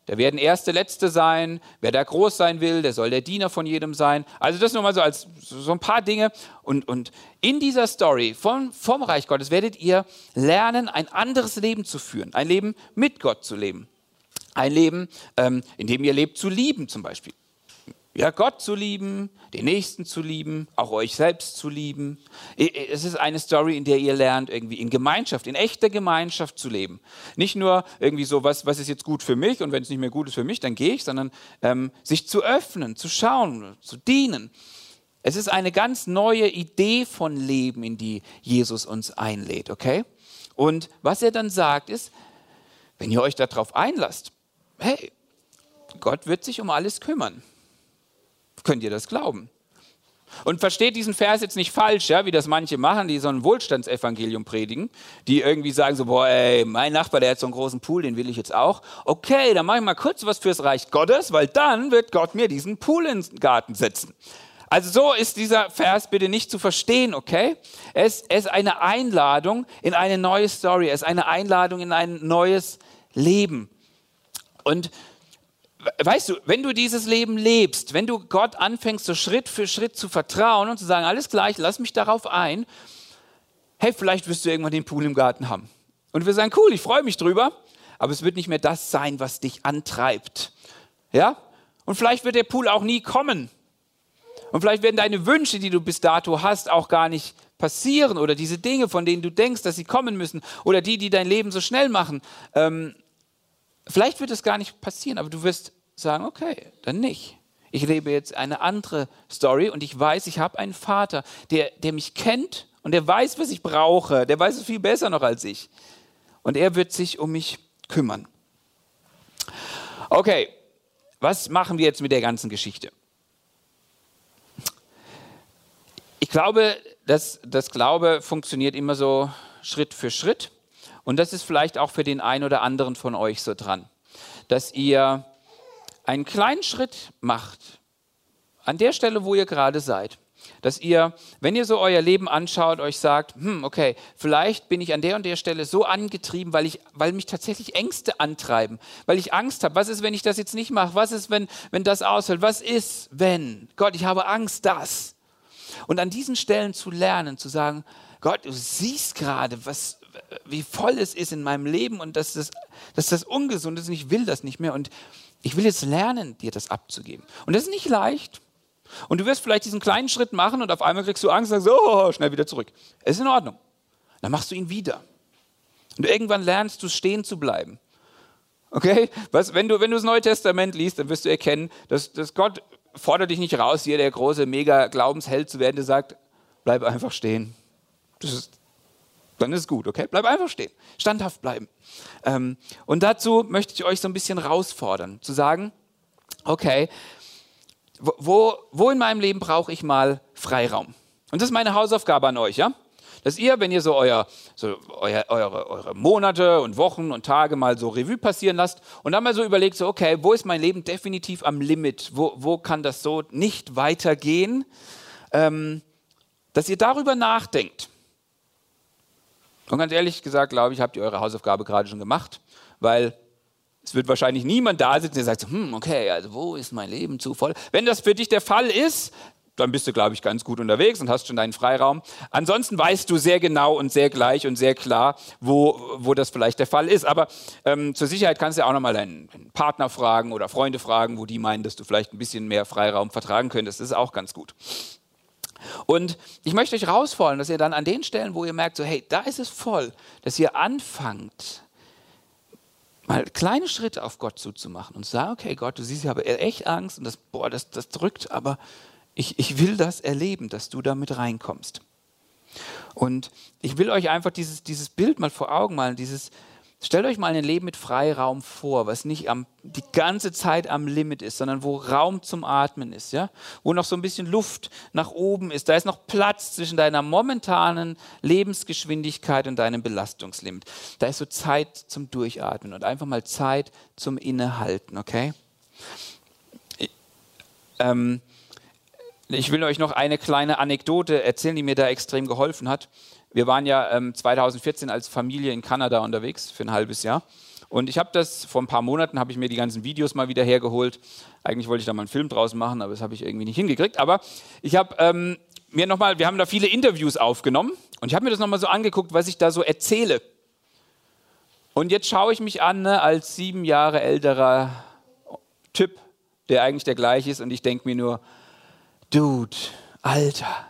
Da 0.09 0.16
werden 0.16 0.38
Erste, 0.38 0.73
Letzte 0.73 1.11
sein. 1.11 1.61
Wer 1.83 1.92
da 1.92 2.03
groß 2.03 2.35
sein 2.38 2.62
will, 2.62 2.81
der 2.81 2.94
soll 2.94 3.11
der 3.11 3.21
Diener 3.21 3.51
von 3.51 3.66
jedem 3.66 3.92
sein. 3.92 4.25
Also 4.40 4.59
das 4.59 4.73
nur 4.73 4.83
mal 4.83 4.94
so 4.94 5.03
als 5.03 5.27
so 5.38 5.71
ein 5.71 5.81
paar 5.81 6.01
Dinge. 6.01 6.33
Und, 6.62 6.88
und 6.88 7.12
in 7.42 7.61
dieser 7.61 7.87
Story 7.87 8.33
vom, 8.33 8.73
vom 8.73 9.03
Reich 9.03 9.27
Gottes 9.27 9.51
werdet 9.51 9.79
ihr 9.79 10.07
lernen, 10.35 10.88
ein 10.88 11.09
anderes 11.09 11.57
Leben 11.57 11.85
zu 11.85 11.99
führen. 11.99 12.33
Ein 12.33 12.49
Leben 12.49 12.75
mit 12.94 13.21
Gott 13.21 13.44
zu 13.44 13.55
leben. 13.55 13.87
Ein 14.55 14.73
Leben, 14.73 15.09
ähm, 15.37 15.62
in 15.77 15.87
dem 15.87 16.03
ihr 16.03 16.14
lebt, 16.14 16.38
zu 16.38 16.49
lieben 16.49 16.88
zum 16.88 17.03
Beispiel. 17.03 17.35
Ja, 18.18 18.33
Gott 18.33 18.61
zu 18.61 18.74
lieben, 18.74 19.31
den 19.54 19.66
Nächsten 19.66 20.04
zu 20.04 20.22
lieben, 20.22 20.66
auch 20.74 20.90
euch 20.90 21.14
selbst 21.14 21.57
zu 21.57 21.68
lieben. 21.68 22.18
Es 22.57 23.04
ist 23.04 23.14
eine 23.14 23.38
Story, 23.38 23.76
in 23.76 23.85
der 23.85 23.98
ihr 23.98 24.12
lernt, 24.12 24.50
irgendwie 24.50 24.81
in 24.81 24.90
Gemeinschaft, 24.90 25.46
in 25.46 25.54
echter 25.54 25.88
Gemeinschaft 25.88 26.59
zu 26.59 26.68
leben. 26.68 26.98
Nicht 27.37 27.54
nur 27.54 27.85
irgendwie 28.00 28.24
so, 28.24 28.42
was, 28.42 28.66
was 28.66 28.81
ist 28.81 28.88
jetzt 28.88 29.04
gut 29.04 29.22
für 29.22 29.37
mich 29.37 29.62
und 29.62 29.70
wenn 29.70 29.85
es 29.85 29.88
nicht 29.88 30.00
mehr 30.00 30.11
gut 30.11 30.26
ist 30.26 30.35
für 30.35 30.42
mich, 30.42 30.59
dann 30.59 30.74
gehe 30.74 30.94
ich, 30.94 31.04
sondern 31.04 31.31
ähm, 31.62 31.92
sich 32.02 32.26
zu 32.26 32.42
öffnen, 32.42 32.96
zu 32.96 33.09
schauen, 33.09 33.76
zu 33.81 33.96
dienen. 33.96 34.50
Es 35.22 35.37
ist 35.37 35.46
eine 35.46 35.70
ganz 35.70 36.09
neue 36.09 36.48
Idee 36.48 37.07
von 37.07 37.37
Leben, 37.37 37.85
in 37.85 37.98
die 37.98 38.22
Jesus 38.42 38.85
uns 38.85 39.12
einlädt, 39.12 39.70
okay? 39.70 40.04
Und 40.57 40.90
was 41.02 41.22
er 41.22 41.31
dann 41.31 41.50
sagt 41.50 41.88
ist, 41.88 42.11
wenn 42.98 43.12
ihr 43.12 43.22
euch 43.22 43.37
darauf 43.37 43.76
einlasst, 43.76 44.33
hey, 44.81 45.12
Gott 46.00 46.26
wird 46.26 46.42
sich 46.42 46.61
um 46.61 46.70
alles 46.70 47.00
kümmern. 47.00 47.44
Könnt 48.68 48.83
ihr 48.83 48.90
das 48.90 49.09
glauben? 49.09 49.48
Und 50.44 50.61
versteht 50.61 50.94
diesen 50.94 51.14
Vers 51.14 51.40
jetzt 51.40 51.57
nicht 51.57 51.72
falsch, 51.72 52.11
ja, 52.11 52.26
wie 52.26 52.31
das 52.31 52.46
manche 52.46 52.76
machen, 52.76 53.09
die 53.09 53.18
so 53.18 53.28
ein 53.28 53.42
Wohlstandsevangelium 53.42 54.44
predigen, 54.44 54.90
die 55.26 55.40
irgendwie 55.40 55.70
sagen 55.70 55.96
so, 55.96 56.04
boah, 56.04 56.28
ey, 56.28 56.66
mein 56.66 56.92
Nachbar, 56.92 57.20
der 57.20 57.31
hat 57.31 57.40
so 57.40 57.46
einen 57.46 57.54
großen 57.54 57.81
Pool, 57.81 58.02
den 58.02 58.18
will 58.18 58.28
ich 58.28 58.37
jetzt 58.37 58.54
auch. 58.54 58.83
Okay, 59.07 59.54
dann 59.54 59.64
mache 59.64 59.78
ich 59.78 59.83
mal 59.83 59.94
kurz 59.94 60.26
was 60.26 60.38
fürs 60.38 60.62
Reich 60.62 60.90
Gottes, 60.90 61.33
weil 61.33 61.46
dann 61.46 61.90
wird 61.90 62.12
Gott 62.12 62.35
mir 62.35 62.46
diesen 62.46 62.76
Pool 62.76 63.07
ins 63.07 63.31
Garten 63.40 63.74
setzen. 63.74 64.12
Also 64.68 64.90
so 64.90 65.14
ist 65.14 65.38
dieser 65.38 65.70
Vers 65.70 66.11
bitte 66.11 66.28
nicht 66.28 66.50
zu 66.50 66.59
verstehen, 66.59 67.14
okay? 67.14 67.57
Es 67.94 68.20
ist 68.20 68.50
eine 68.50 68.83
Einladung 68.83 69.64
in 69.81 69.94
eine 69.94 70.18
neue 70.18 70.50
Story, 70.50 70.90
es 70.90 71.00
ist 71.00 71.09
eine 71.09 71.26
Einladung 71.26 71.81
in 71.81 71.92
ein 71.92 72.18
neues 72.20 72.78
Leben. 73.14 73.70
Und 74.62 74.90
weißt 76.03 76.31
du, 76.31 76.37
wenn 76.44 76.62
du 76.62 76.72
dieses 76.72 77.07
Leben 77.07 77.37
lebst, 77.37 77.94
wenn 77.94 78.07
du 78.07 78.18
Gott 78.18 78.57
anfängst, 78.57 79.05
so 79.05 79.14
Schritt 79.14 79.48
für 79.48 79.66
Schritt 79.66 79.96
zu 79.96 80.09
vertrauen 80.09 80.68
und 80.68 80.79
zu 80.79 80.85
sagen, 80.85 81.05
alles 81.05 81.29
gleich, 81.29 81.59
lass 81.59 81.79
mich 81.79 81.92
darauf 81.92 82.27
ein, 82.27 82.66
hey, 83.79 83.92
vielleicht 83.92 84.29
wirst 84.29 84.44
du 84.44 84.51
irgendwann 84.51 84.72
den 84.72 84.85
Pool 84.85 85.05
im 85.05 85.14
Garten 85.14 85.48
haben. 85.48 85.68
Und 86.12 86.27
wir 86.27 86.35
sagen, 86.35 86.53
cool, 86.57 86.72
ich 86.72 86.81
freue 86.81 87.03
mich 87.03 87.16
drüber, 87.16 87.53
aber 87.98 88.12
es 88.12 88.22
wird 88.22 88.37
nicht 88.37 88.48
mehr 88.48 88.59
das 88.59 88.90
sein, 88.90 89.20
was 89.20 89.40
dich 89.40 89.64
antreibt. 89.64 90.53
Ja? 91.12 91.37
Und 91.85 91.94
vielleicht 91.94 92.24
wird 92.24 92.35
der 92.35 92.44
Pool 92.44 92.68
auch 92.68 92.83
nie 92.83 93.01
kommen. 93.01 93.51
Und 94.53 94.61
vielleicht 94.61 94.83
werden 94.83 94.96
deine 94.96 95.27
Wünsche, 95.27 95.59
die 95.59 95.70
du 95.70 95.81
bis 95.81 96.01
dato 96.01 96.42
hast, 96.42 96.70
auch 96.70 96.88
gar 96.88 97.09
nicht 97.09 97.35
passieren 97.59 98.18
oder 98.18 98.35
diese 98.35 98.59
Dinge, 98.59 98.88
von 98.88 99.05
denen 99.05 99.20
du 99.20 99.31
denkst, 99.31 99.62
dass 99.62 99.77
sie 99.77 99.85
kommen 99.85 100.16
müssen 100.16 100.42
oder 100.64 100.81
die, 100.81 100.96
die 100.96 101.11
dein 101.11 101.27
Leben 101.27 101.51
so 101.51 101.61
schnell 101.61 101.88
machen. 101.88 102.22
Ähm, 102.55 102.94
vielleicht 103.88 104.20
wird 104.20 104.31
es 104.31 104.42
gar 104.42 104.59
nicht 104.59 104.81
passieren, 104.81 105.18
aber 105.18 105.29
du 105.29 105.42
wirst 105.42 105.72
sagen, 106.00 106.24
okay, 106.24 106.72
dann 106.82 107.00
nicht. 107.00 107.37
Ich 107.70 107.87
lebe 107.87 108.11
jetzt 108.11 108.34
eine 108.34 108.61
andere 108.61 109.08
Story 109.30 109.68
und 109.68 109.82
ich 109.82 109.98
weiß, 109.98 110.26
ich 110.26 110.38
habe 110.38 110.58
einen 110.58 110.74
Vater, 110.74 111.22
der, 111.50 111.70
der 111.78 111.92
mich 111.92 112.14
kennt 112.14 112.66
und 112.82 112.92
der 112.92 113.06
weiß, 113.06 113.38
was 113.38 113.50
ich 113.50 113.62
brauche. 113.62 114.26
Der 114.26 114.38
weiß 114.38 114.56
es 114.56 114.64
viel 114.64 114.78
besser 114.78 115.11
noch 115.11 115.22
als 115.22 115.44
ich. 115.44 115.68
Und 116.42 116.56
er 116.56 116.74
wird 116.74 116.92
sich 116.92 117.18
um 117.18 117.32
mich 117.32 117.58
kümmern. 117.88 118.26
Okay, 120.08 120.48
was 121.20 121.48
machen 121.48 121.78
wir 121.78 121.84
jetzt 121.84 122.00
mit 122.00 122.12
der 122.12 122.20
ganzen 122.20 122.48
Geschichte? 122.48 122.90
Ich 126.20 126.30
glaube, 126.30 126.76
dass 127.06 127.40
das 127.44 127.70
Glaube 127.70 128.22
funktioniert 128.22 128.74
immer 128.74 128.94
so 128.94 129.30
Schritt 129.62 129.94
für 129.94 130.11
Schritt. 130.11 130.50
Und 131.04 131.16
das 131.16 131.32
ist 131.32 131.42
vielleicht 131.42 131.78
auch 131.78 131.90
für 131.90 132.04
den 132.04 132.20
einen 132.20 132.44
oder 132.44 132.62
anderen 132.62 132.96
von 132.96 133.14
euch 133.14 133.42
so 133.42 133.54
dran, 133.54 133.88
dass 134.48 134.72
ihr 134.72 135.24
einen 136.09 136.25
kleinen 136.25 136.62
Schritt 136.62 137.12
macht 137.21 137.81
an 138.64 138.79
der 138.79 138.92
Stelle, 138.92 139.25
wo 139.25 139.35
ihr 139.35 139.44
gerade 139.44 139.81
seid. 139.81 140.18
Dass 140.62 140.81
ihr, 140.81 141.14
wenn 141.40 141.55
ihr 141.55 141.64
so 141.64 141.79
euer 141.79 142.01
Leben 142.01 142.29
anschaut, 142.29 142.81
euch 142.81 142.99
sagt, 142.99 143.35
hm, 143.35 143.62
okay, 143.64 143.94
vielleicht 144.16 144.68
bin 144.68 144.81
ich 144.81 144.94
an 144.94 145.03
der 145.03 145.16
und 145.16 145.27
der 145.27 145.37
Stelle 145.37 145.66
so 145.66 145.85
angetrieben, 145.85 146.53
weil, 146.53 146.64
ich, 146.64 146.81
weil 146.94 147.12
mich 147.12 147.27
tatsächlich 147.27 147.75
Ängste 147.75 148.21
antreiben, 148.21 148.79
weil 149.05 149.18
ich 149.18 149.35
Angst 149.35 149.64
habe. 149.64 149.75
Was 149.75 149.88
ist, 149.88 150.03
wenn 150.03 150.14
ich 150.14 150.23
das 150.23 150.38
jetzt 150.38 150.55
nicht 150.55 150.71
mache? 150.71 150.94
Was 150.94 151.12
ist, 151.12 151.29
wenn, 151.29 151.47
wenn 151.73 151.85
das 151.85 152.03
aushält? 152.03 152.40
Was 152.40 152.62
ist, 152.62 153.11
wenn? 153.11 153.68
Gott, 153.77 153.94
ich 153.94 154.05
habe 154.05 154.27
Angst, 154.27 154.64
das. 154.64 155.14
Und 155.88 156.01
an 156.01 156.09
diesen 156.09 156.37
Stellen 156.37 156.73
zu 156.73 156.90
lernen, 156.90 157.37
zu 157.37 157.51
sagen, 157.51 157.85
Gott, 158.21 158.47
du 158.47 158.53
siehst 158.53 159.14
gerade, 159.14 159.66
was, 159.66 159.97
wie 160.44 160.62
voll 160.62 160.99
es 160.99 161.14
ist 161.14 161.33
in 161.33 161.42
meinem 161.42 161.66
Leben 161.66 162.01
und 162.01 162.16
dass 162.16 162.35
das, 162.35 162.51
dass 162.94 163.07
das 163.07 163.25
ungesund 163.25 163.79
ist 163.79 163.88
und 163.88 163.94
ich 163.94 164.11
will 164.11 164.25
das 164.25 164.42
nicht 164.42 164.61
mehr. 164.61 164.75
Und 164.75 164.90
ich 165.42 165.57
will 165.57 165.64
jetzt 165.64 165.85
lernen, 165.85 166.37
dir 166.38 166.51
das 166.51 166.71
abzugeben. 166.71 167.25
Und 167.47 167.55
das 167.55 167.64
ist 167.64 167.71
nicht 167.71 167.88
leicht. 167.88 168.40
Und 169.09 169.21
du 169.21 169.27
wirst 169.27 169.42
vielleicht 169.42 169.64
diesen 169.64 169.81
kleinen 169.81 170.09
Schritt 170.09 170.33
machen 170.33 170.62
und 170.62 170.73
auf 170.73 170.83
einmal 170.83 171.05
kriegst 171.05 171.23
du 171.23 171.31
Angst 171.31 171.53
und 171.53 171.61
sagst, 171.61 171.79
oh, 171.81 172.11
schnell 172.12 172.33
wieder 172.33 172.47
zurück. 172.47 172.68
Es 173.03 173.16
ist 173.16 173.21
in 173.21 173.29
Ordnung. 173.29 173.57
Dann 174.23 174.33
machst 174.33 174.51
du 174.51 174.55
ihn 174.55 174.68
wieder. 174.68 175.03
Und 175.97 176.07
irgendwann 176.07 176.42
lernst 176.42 176.83
du 176.83 176.88
stehen 176.88 177.25
zu 177.25 177.38
bleiben. 177.38 177.79
Okay? 178.71 179.11
Was, 179.31 179.55
wenn, 179.55 179.68
du, 179.68 179.81
wenn 179.81 179.90
du 179.90 179.97
das 179.97 180.05
Neue 180.05 180.21
Testament 180.21 180.75
liest, 180.75 180.99
dann 180.99 181.09
wirst 181.09 181.25
du 181.25 181.29
erkennen, 181.29 181.71
dass, 181.88 182.12
dass 182.12 182.35
Gott 182.35 182.62
fordert 182.94 183.31
dich 183.31 183.38
nicht 183.38 183.59
raus, 183.59 183.85
hier 183.85 183.99
der 183.99 184.11
große 184.11 184.47
Mega-Glaubensheld 184.47 185.49
zu 185.49 185.59
werden, 185.59 185.77
der 185.77 185.85
sagt, 185.85 186.16
bleib 186.64 186.83
einfach 186.83 187.12
stehen. 187.12 187.55
Ist, 188.23 188.58
dann 189.38 189.53
ist 189.53 189.68
gut, 189.68 189.87
okay? 189.87 190.07
Bleib 190.11 190.24
einfach 190.24 190.48
stehen. 190.48 190.70
Standhaft 190.98 191.40
bleiben. 191.42 191.68
Ähm, 192.24 192.57
und 192.87 193.03
dazu 193.03 193.44
möchte 193.48 193.74
ich 193.74 193.85
euch 193.85 194.01
so 194.01 194.09
ein 194.09 194.12
bisschen 194.12 194.40
herausfordern, 194.40 195.20
zu 195.22 195.33
sagen, 195.33 195.72
okay, 196.44 196.88
wo, 197.98 198.55
wo 198.70 198.90
in 198.90 198.98
meinem 198.98 199.20
Leben 199.20 199.40
brauche 199.40 199.72
ich 199.72 199.83
mal 199.83 200.20
Freiraum? 200.35 200.94
Und 201.31 201.42
das 201.42 201.48
ist 201.48 201.53
meine 201.53 201.74
Hausaufgabe 201.74 202.29
an 202.29 202.37
euch, 202.37 202.57
ja? 202.57 202.72
dass 203.24 203.38
ihr, 203.38 203.59
wenn 203.61 203.70
ihr 203.70 203.81
so, 203.81 203.94
euer, 203.94 204.27
so 204.55 204.77
euer, 204.88 205.24
eure, 205.29 205.68
eure 205.68 205.94
Monate 205.94 206.61
und 206.61 206.77
Wochen 206.77 207.12
und 207.12 207.27
Tage 207.27 207.57
mal 207.57 207.79
so 207.79 207.88
Revue 207.88 208.18
passieren 208.18 208.57
lasst 208.57 208.81
und 209.03 209.12
dann 209.12 209.24
mal 209.24 209.35
so 209.35 209.44
überlegt, 209.44 209.77
so, 209.77 209.87
okay, 209.87 210.18
wo 210.22 210.33
ist 210.33 210.44
mein 210.44 210.61
Leben 210.61 210.85
definitiv 210.85 211.44
am 211.44 211.61
Limit? 211.61 212.12
Wo, 212.14 212.33
wo 212.37 212.59
kann 212.59 212.83
das 212.83 213.03
so 213.03 213.22
nicht 213.31 213.77
weitergehen? 213.77 214.64
Ähm, 215.33 215.83
dass 216.53 216.68
ihr 216.68 216.79
darüber 216.79 217.14
nachdenkt. 217.14 217.90
Und 219.70 219.78
ganz 219.78 219.92
ehrlich 219.92 220.22
gesagt, 220.22 220.50
glaube 220.50 220.74
ich, 220.74 220.81
habt 220.81 220.96
ihr 220.96 221.02
eure 221.02 221.20
Hausaufgabe 221.20 221.64
gerade 221.64 221.88
schon 221.88 221.98
gemacht, 221.98 222.40
weil 222.81 223.16
es 223.83 223.94
wird 223.94 224.09
wahrscheinlich 224.09 224.44
niemand 224.44 224.81
da 224.81 225.00
sitzen, 225.00 225.16
der 225.16 225.24
sagt, 225.24 225.48
hm, 225.48 225.72
okay, 225.74 226.11
also 226.11 226.33
wo 226.33 226.57
ist 226.57 226.72
mein 226.72 226.90
Leben 226.90 227.18
zu 227.18 227.35
voll? 227.35 227.54
Wenn 227.72 227.87
das 227.87 228.00
für 228.00 228.14
dich 228.14 228.28
der 228.28 228.40
Fall 228.40 228.66
ist, 228.66 229.12
dann 229.59 229.72
bist 229.72 229.87
du, 229.87 229.92
glaube 229.92 230.14
ich, 230.14 230.22
ganz 230.22 230.44
gut 230.44 230.61
unterwegs 230.61 231.00
und 231.00 231.11
hast 231.11 231.26
schon 231.26 231.37
deinen 231.37 231.52
Freiraum. 231.52 232.02
Ansonsten 232.31 232.78
weißt 232.78 233.11
du 233.11 233.16
sehr 233.16 233.40
genau 233.40 233.74
und 233.76 233.90
sehr 233.90 234.11
gleich 234.11 234.46
und 234.46 234.57
sehr 234.57 234.74
klar, 234.74 235.16
wo, 235.40 235.81
wo 235.96 236.14
das 236.14 236.31
vielleicht 236.31 236.59
der 236.59 236.66
Fall 236.66 236.88
ist. 236.88 237.04
Aber 237.04 237.28
ähm, 237.64 237.94
zur 237.94 238.07
Sicherheit 238.07 238.38
kannst 238.38 238.59
du 238.59 238.61
ja 238.61 238.68
auch 238.68 238.72
nochmal 238.72 238.94
deinen, 238.94 239.28
deinen 239.28 239.50
Partner 239.50 239.88
fragen 239.88 240.33
oder 240.33 240.48
Freunde 240.48 240.78
fragen, 240.78 241.18
wo 241.18 241.26
die 241.26 241.38
meinen, 241.38 241.62
dass 241.62 241.76
du 241.76 241.85
vielleicht 241.85 242.12
ein 242.12 242.18
bisschen 242.18 242.46
mehr 242.46 242.64
Freiraum 242.64 243.11
vertragen 243.11 243.48
könntest. 243.48 243.81
Das 243.81 243.87
ist 243.88 243.96
auch 243.96 244.12
ganz 244.12 244.33
gut. 244.33 244.54
Und 245.87 246.18
ich 246.44 246.53
möchte 246.53 246.77
euch 246.77 246.83
herausfordern, 246.83 247.38
dass 247.38 247.49
ihr 247.49 247.59
dann 247.59 247.73
an 247.73 247.85
den 247.85 248.03
Stellen, 248.03 248.35
wo 248.35 248.44
ihr 248.44 248.53
merkt, 248.53 248.77
so 248.77 248.85
hey, 248.85 249.05
da 249.09 249.21
ist 249.21 249.38
es 249.38 249.49
voll, 249.49 249.92
dass 250.23 250.38
ihr 250.38 250.55
anfangt, 250.57 251.62
mal 253.07 253.25
kleine 253.25 253.68
Schritte 253.68 254.05
auf 254.05 254.18
Gott 254.18 254.38
zuzumachen 254.38 254.94
und 254.94 255.07
sagen, 255.07 255.33
okay, 255.33 255.55
Gott, 255.55 255.79
du 255.79 255.83
siehst, 255.83 256.05
ich 256.05 256.09
habe 256.09 256.25
echt 256.25 256.66
Angst 256.66 256.99
und 256.99 257.05
das, 257.05 257.16
boah, 257.16 257.49
das, 257.49 257.71
das 257.71 257.88
drückt, 257.88 258.31
aber 258.31 258.59
ich, 259.14 259.38
ich 259.38 259.59
will 259.59 259.77
das 259.77 260.01
erleben, 260.01 260.49
dass 260.49 260.68
du 260.68 260.83
damit 260.83 261.16
reinkommst. 261.16 261.81
Und 262.94 263.31
ich 263.61 263.79
will 263.79 263.90
euch 263.90 264.11
einfach 264.11 264.31
dieses, 264.31 264.62
dieses 264.62 264.88
Bild 264.88 265.18
mal 265.18 265.31
vor 265.31 265.51
Augen 265.53 265.75
malen, 265.75 265.97
dieses, 265.97 266.31
stellt 266.80 267.06
euch 267.06 267.18
mal 267.18 267.34
ein 267.34 267.44
Leben 267.44 267.64
mit 267.64 267.76
Freiraum 267.76 268.40
vor, 268.40 268.86
was 268.86 269.04
nicht 269.04 269.28
am, 269.28 269.46
die 269.62 269.82
ganze 269.92 270.30
Zeit 270.30 270.68
am 270.68 270.86
Limit 270.86 271.22
ist, 271.22 271.38
sondern 271.38 271.62
wo 271.62 271.76
Raum 271.76 272.22
zum 272.22 272.44
Atmen 272.44 272.92
ist, 272.92 273.12
ja? 273.12 273.30
wo 273.64 273.72
noch 273.72 273.84
so 273.84 273.96
ein 273.96 274.02
bisschen 274.02 274.26
Luft 274.26 274.70
nach 274.92 275.10
oben 275.10 275.50
ist. 275.50 275.68
Da 275.68 275.76
ist 275.76 275.86
noch 275.86 276.06
Platz 276.06 276.52
zwischen 276.52 276.76
deiner 276.76 277.02
momentanen 277.02 277.96
Lebensgeschwindigkeit 278.22 279.48
und 279.48 279.56
deinem 279.56 279.82
Belastungslimit. 279.82 280.64
Da 281.00 281.08
ist 281.08 281.18
so 281.18 281.26
Zeit 281.26 281.76
zum 281.76 282.10
Durchatmen 282.10 282.72
und 282.72 282.84
einfach 282.84 283.06
mal 283.06 283.24
Zeit 283.24 283.72
zum 283.96 284.16
Innehalten, 284.16 284.98
okay? 284.98 285.32
Ähm, 287.80 288.20
ich 289.28 289.52
will 289.52 289.62
euch 289.62 289.78
noch 289.78 289.92
eine 289.92 290.16
kleine 290.16 290.58
Anekdote 290.58 291.22
erzählen, 291.22 291.56
die 291.56 291.62
mir 291.62 291.74
da 291.74 291.88
extrem 291.88 292.26
geholfen 292.26 292.68
hat. 292.68 292.88
Wir 293.32 293.46
waren 293.46 293.66
ja 293.66 293.90
ähm, 293.90 294.14
2014 294.14 294.90
als 294.90 295.08
Familie 295.08 295.52
in 295.52 295.62
Kanada 295.62 296.00
unterwegs 296.00 296.50
für 296.50 296.64
ein 296.64 296.70
halbes 296.70 297.02
Jahr. 297.02 297.22
Und 297.68 297.90
ich 297.90 297.98
habe 297.98 298.08
das, 298.12 298.44
vor 298.46 298.62
ein 298.62 298.66
paar 298.66 298.82
Monaten 298.82 299.18
habe 299.18 299.30
ich 299.30 299.38
mir 299.38 299.48
die 299.48 299.56
ganzen 299.56 299.84
Videos 299.84 300.14
mal 300.14 300.29
wieder 300.29 300.42
hergeholt. 300.42 300.98
Eigentlich 301.44 301.68
wollte 301.68 301.81
ich 301.81 301.87
da 301.87 301.92
mal 301.92 302.02
einen 302.02 302.08
Film 302.08 302.29
draus 302.29 302.54
machen, 302.54 302.81
aber 302.81 302.92
das 302.92 303.02
habe 303.02 303.12
ich 303.14 303.22
irgendwie 303.22 303.44
nicht 303.44 303.56
hingekriegt. 303.56 303.98
Aber 303.98 304.20
ich 304.62 304.76
habe 304.76 304.96
ähm, 304.98 305.37
mir 305.70 305.87
nochmal, 305.87 306.18
wir 306.18 306.26
haben 306.26 306.38
da 306.38 306.46
viele 306.46 306.66
Interviews 306.66 307.16
aufgenommen 307.16 307.72
und 308.00 308.08
ich 308.08 308.14
habe 308.14 308.24
mir 308.24 308.31
das 308.31 308.38
nochmal 308.38 308.58
so 308.58 308.66
angeguckt, 308.66 309.12
was 309.12 309.29
ich 309.29 309.37
da 309.37 309.50
so 309.50 309.62
erzähle. 309.62 310.22
Und 311.74 311.92
jetzt 311.92 312.08
schaue 312.08 312.33
ich 312.33 312.40
mich 312.40 312.62
an 312.62 312.83
ne, 312.83 313.02
als 313.02 313.37
sieben 313.37 313.64
Jahre 313.64 314.00
älterer 314.00 314.85
Typ 315.74 315.98
der 316.48 316.62
eigentlich 316.62 316.85
der 316.85 316.94
gleiche 316.94 317.31
ist 317.31 317.40
und 317.40 317.50
ich 317.50 317.62
denke 317.62 317.87
mir 317.87 317.94
nur, 317.94 318.20
Dude, 319.10 319.56
Alter, 320.02 320.66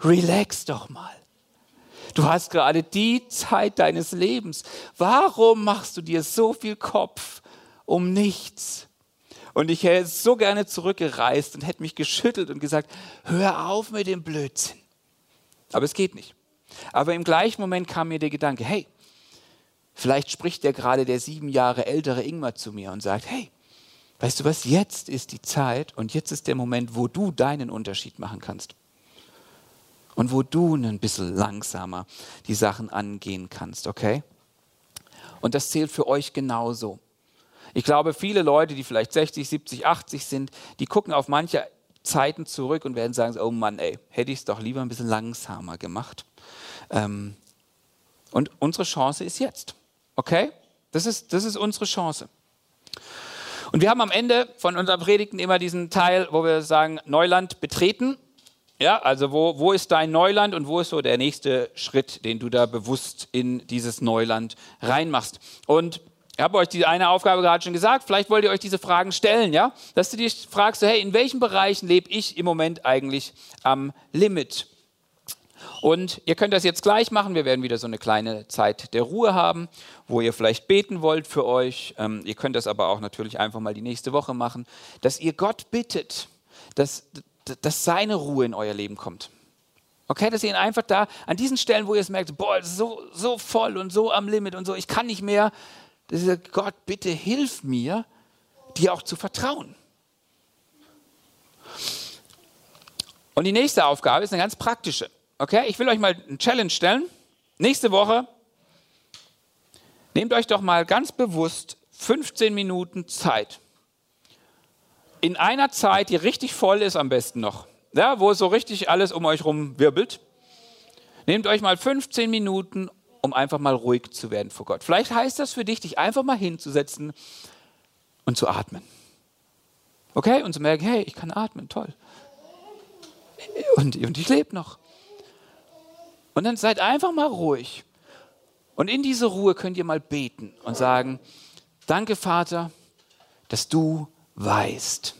relax 0.00 0.64
doch 0.64 0.88
mal. 0.88 1.19
Du 2.14 2.24
hast 2.24 2.50
gerade 2.50 2.82
die 2.82 3.26
Zeit 3.28 3.78
deines 3.78 4.12
Lebens. 4.12 4.64
Warum 4.96 5.64
machst 5.64 5.96
du 5.96 6.02
dir 6.02 6.22
so 6.22 6.52
viel 6.52 6.76
Kopf 6.76 7.42
um 7.84 8.12
nichts? 8.12 8.88
Und 9.52 9.70
ich 9.70 9.82
hätte 9.82 10.06
so 10.06 10.36
gerne 10.36 10.66
zurückgereist 10.66 11.54
und 11.54 11.66
hätte 11.66 11.82
mich 11.82 11.94
geschüttelt 11.94 12.50
und 12.50 12.60
gesagt, 12.60 12.90
hör 13.24 13.66
auf 13.68 13.90
mit 13.90 14.06
dem 14.06 14.22
Blödsinn. 14.22 14.78
Aber 15.72 15.84
es 15.84 15.94
geht 15.94 16.14
nicht. 16.14 16.34
Aber 16.92 17.14
im 17.14 17.24
gleichen 17.24 17.60
Moment 17.60 17.88
kam 17.88 18.08
mir 18.08 18.18
der 18.18 18.30
Gedanke, 18.30 18.64
hey, 18.64 18.86
vielleicht 19.94 20.30
spricht 20.30 20.64
der 20.64 20.72
gerade 20.72 21.04
der 21.04 21.20
sieben 21.20 21.48
Jahre 21.48 21.86
ältere 21.86 22.22
Ingmar 22.22 22.54
zu 22.54 22.72
mir 22.72 22.92
und 22.92 23.02
sagt, 23.02 23.26
hey, 23.26 23.50
weißt 24.20 24.40
du 24.40 24.44
was, 24.44 24.64
jetzt 24.64 25.08
ist 25.08 25.32
die 25.32 25.42
Zeit 25.42 25.96
und 25.96 26.14
jetzt 26.14 26.30
ist 26.30 26.46
der 26.46 26.54
Moment, 26.54 26.94
wo 26.94 27.08
du 27.08 27.32
deinen 27.32 27.70
Unterschied 27.70 28.18
machen 28.18 28.40
kannst. 28.40 28.74
Und 30.14 30.32
wo 30.32 30.42
du 30.42 30.74
ein 30.74 30.98
bisschen 30.98 31.34
langsamer 31.34 32.06
die 32.46 32.54
Sachen 32.54 32.90
angehen 32.90 33.48
kannst, 33.48 33.86
okay? 33.86 34.22
Und 35.40 35.54
das 35.54 35.70
zählt 35.70 35.90
für 35.90 36.06
euch 36.06 36.32
genauso. 36.32 36.98
Ich 37.72 37.84
glaube, 37.84 38.14
viele 38.14 38.42
Leute, 38.42 38.74
die 38.74 38.84
vielleicht 38.84 39.12
60, 39.12 39.48
70, 39.48 39.86
80 39.86 40.26
sind, 40.26 40.50
die 40.80 40.86
gucken 40.86 41.12
auf 41.12 41.28
manche 41.28 41.66
Zeiten 42.02 42.46
zurück 42.46 42.84
und 42.84 42.96
werden 42.96 43.12
sagen, 43.12 43.38
oh 43.38 43.50
Mann, 43.50 43.78
ey, 43.78 43.98
hätte 44.08 44.32
ich 44.32 44.40
es 44.40 44.44
doch 44.44 44.60
lieber 44.60 44.80
ein 44.80 44.88
bisschen 44.88 45.06
langsamer 45.06 45.78
gemacht. 45.78 46.24
Ähm, 46.90 47.36
und 48.32 48.50
unsere 48.58 48.84
Chance 48.84 49.24
ist 49.24 49.38
jetzt. 49.38 49.74
Okay? 50.16 50.50
Das 50.92 51.06
ist, 51.06 51.32
das 51.32 51.44
ist 51.44 51.56
unsere 51.56 51.84
Chance. 51.84 52.28
Und 53.72 53.82
wir 53.82 53.90
haben 53.90 54.00
am 54.00 54.10
Ende 54.10 54.48
von 54.56 54.76
unseren 54.76 54.98
Predigten 54.98 55.38
immer 55.38 55.58
diesen 55.58 55.90
Teil, 55.90 56.26
wo 56.30 56.42
wir 56.42 56.62
sagen, 56.62 56.98
Neuland 57.04 57.60
betreten. 57.60 58.18
Ja, 58.80 58.96
also 59.02 59.30
wo, 59.30 59.58
wo 59.58 59.72
ist 59.72 59.92
dein 59.92 60.10
Neuland 60.10 60.54
und 60.54 60.66
wo 60.66 60.80
ist 60.80 60.88
so 60.88 61.02
der 61.02 61.18
nächste 61.18 61.70
Schritt, 61.74 62.24
den 62.24 62.38
du 62.38 62.48
da 62.48 62.64
bewusst 62.64 63.28
in 63.30 63.66
dieses 63.66 64.00
Neuland 64.00 64.56
reinmachst. 64.80 65.38
Und 65.66 66.00
ich 66.34 66.42
habe 66.42 66.56
euch 66.56 66.68
die 66.68 66.86
eine 66.86 67.10
Aufgabe 67.10 67.42
gerade 67.42 67.62
schon 67.62 67.74
gesagt, 67.74 68.04
vielleicht 68.06 68.30
wollt 68.30 68.44
ihr 68.44 68.50
euch 68.50 68.60
diese 68.60 68.78
Fragen 68.78 69.12
stellen, 69.12 69.52
ja? 69.52 69.72
Dass 69.94 70.10
du 70.10 70.16
dich 70.16 70.48
fragst, 70.50 70.80
hey, 70.80 70.98
in 70.98 71.12
welchen 71.12 71.40
Bereichen 71.40 71.88
lebe 71.88 72.08
ich 72.08 72.38
im 72.38 72.46
Moment 72.46 72.86
eigentlich 72.86 73.34
am 73.62 73.92
Limit? 74.12 74.66
Und 75.82 76.22
ihr 76.24 76.34
könnt 76.34 76.54
das 76.54 76.64
jetzt 76.64 76.82
gleich 76.82 77.10
machen. 77.10 77.34
Wir 77.34 77.44
werden 77.44 77.62
wieder 77.62 77.76
so 77.76 77.86
eine 77.86 77.98
kleine 77.98 78.48
Zeit 78.48 78.94
der 78.94 79.02
Ruhe 79.02 79.34
haben, 79.34 79.68
wo 80.08 80.22
ihr 80.22 80.32
vielleicht 80.32 80.68
beten 80.68 81.02
wollt 81.02 81.26
für 81.26 81.44
euch. 81.44 81.94
Ähm, 81.98 82.22
ihr 82.24 82.34
könnt 82.34 82.56
das 82.56 82.66
aber 82.66 82.88
auch 82.88 83.00
natürlich 83.00 83.38
einfach 83.38 83.60
mal 83.60 83.74
die 83.74 83.82
nächste 83.82 84.14
Woche 84.14 84.32
machen, 84.32 84.66
dass 85.02 85.20
ihr 85.20 85.34
Gott 85.34 85.70
bittet, 85.70 86.28
dass, 86.76 87.10
dass 87.62 87.84
seine 87.84 88.14
Ruhe 88.14 88.44
in 88.44 88.54
euer 88.54 88.74
Leben 88.74 88.96
kommt. 88.96 89.30
Okay, 90.08 90.28
dass 90.28 90.42
ihr 90.42 90.50
ihn 90.50 90.56
einfach 90.56 90.82
da 90.82 91.06
an 91.26 91.36
diesen 91.36 91.56
Stellen, 91.56 91.86
wo 91.86 91.94
ihr 91.94 92.00
es 92.00 92.08
merkt, 92.08 92.36
boah, 92.36 92.62
so, 92.62 93.02
so 93.12 93.38
voll 93.38 93.76
und 93.76 93.92
so 93.92 94.12
am 94.12 94.28
Limit 94.28 94.56
und 94.56 94.66
so, 94.66 94.74
ich 94.74 94.88
kann 94.88 95.06
nicht 95.06 95.22
mehr, 95.22 95.52
dass 96.08 96.20
ihr 96.20 96.26
sagt, 96.26 96.52
Gott, 96.52 96.74
bitte 96.86 97.10
hilf 97.10 97.62
mir, 97.62 98.04
dir 98.76 98.92
auch 98.92 99.02
zu 99.02 99.14
vertrauen. 99.14 99.76
Und 103.34 103.44
die 103.44 103.52
nächste 103.52 103.84
Aufgabe 103.84 104.24
ist 104.24 104.32
eine 104.32 104.42
ganz 104.42 104.56
praktische. 104.56 105.10
Okay, 105.38 105.66
ich 105.68 105.78
will 105.78 105.88
euch 105.88 105.98
mal 105.98 106.16
eine 106.28 106.38
Challenge 106.38 106.70
stellen. 106.70 107.04
Nächste 107.58 107.90
Woche 107.90 108.26
nehmt 110.14 110.32
euch 110.32 110.46
doch 110.46 110.60
mal 110.60 110.84
ganz 110.84 111.12
bewusst 111.12 111.76
15 111.92 112.52
Minuten 112.52 113.06
Zeit. 113.06 113.60
In 115.20 115.36
einer 115.36 115.70
Zeit, 115.70 116.08
die 116.08 116.16
richtig 116.16 116.54
voll 116.54 116.82
ist 116.82 116.96
am 116.96 117.08
besten 117.08 117.40
noch, 117.40 117.66
ja, 117.92 118.20
wo 118.20 118.32
so 118.32 118.46
richtig 118.46 118.88
alles 118.88 119.12
um 119.12 119.24
euch 119.24 119.44
rum 119.44 119.78
wirbelt. 119.78 120.20
Nehmt 121.26 121.46
euch 121.46 121.60
mal 121.60 121.76
15 121.76 122.30
Minuten 122.30 122.90
um 123.22 123.32
einfach 123.32 123.58
mal 123.58 123.74
ruhig 123.74 124.10
zu 124.10 124.30
werden 124.30 124.50
vor 124.50 124.66
Gott. 124.66 124.84
Vielleicht 124.84 125.12
heißt 125.12 125.38
das 125.38 125.52
für 125.52 125.64
dich, 125.64 125.80
dich 125.80 125.98
einfach 125.98 126.22
mal 126.22 126.36
hinzusetzen 126.36 127.12
und 128.24 128.36
zu 128.36 128.48
atmen. 128.48 128.82
Okay? 130.14 130.42
Und 130.42 130.52
zu 130.52 130.60
merken, 130.60 130.84
hey, 130.84 131.02
ich 131.02 131.14
kann 131.14 131.30
atmen, 131.30 131.68
toll. 131.68 131.94
Und, 133.76 133.96
und 133.96 134.18
ich 134.18 134.28
lebe 134.28 134.54
noch. 134.54 134.78
Und 136.34 136.44
dann 136.44 136.56
seid 136.56 136.80
einfach 136.80 137.12
mal 137.12 137.26
ruhig. 137.26 137.84
Und 138.74 138.88
in 138.88 139.02
diese 139.02 139.26
Ruhe 139.26 139.54
könnt 139.54 139.76
ihr 139.76 139.84
mal 139.84 140.00
beten 140.00 140.54
und 140.64 140.76
sagen, 140.76 141.20
danke 141.86 142.16
Vater, 142.16 142.70
dass 143.48 143.68
du 143.68 144.08
weißt. 144.40 145.14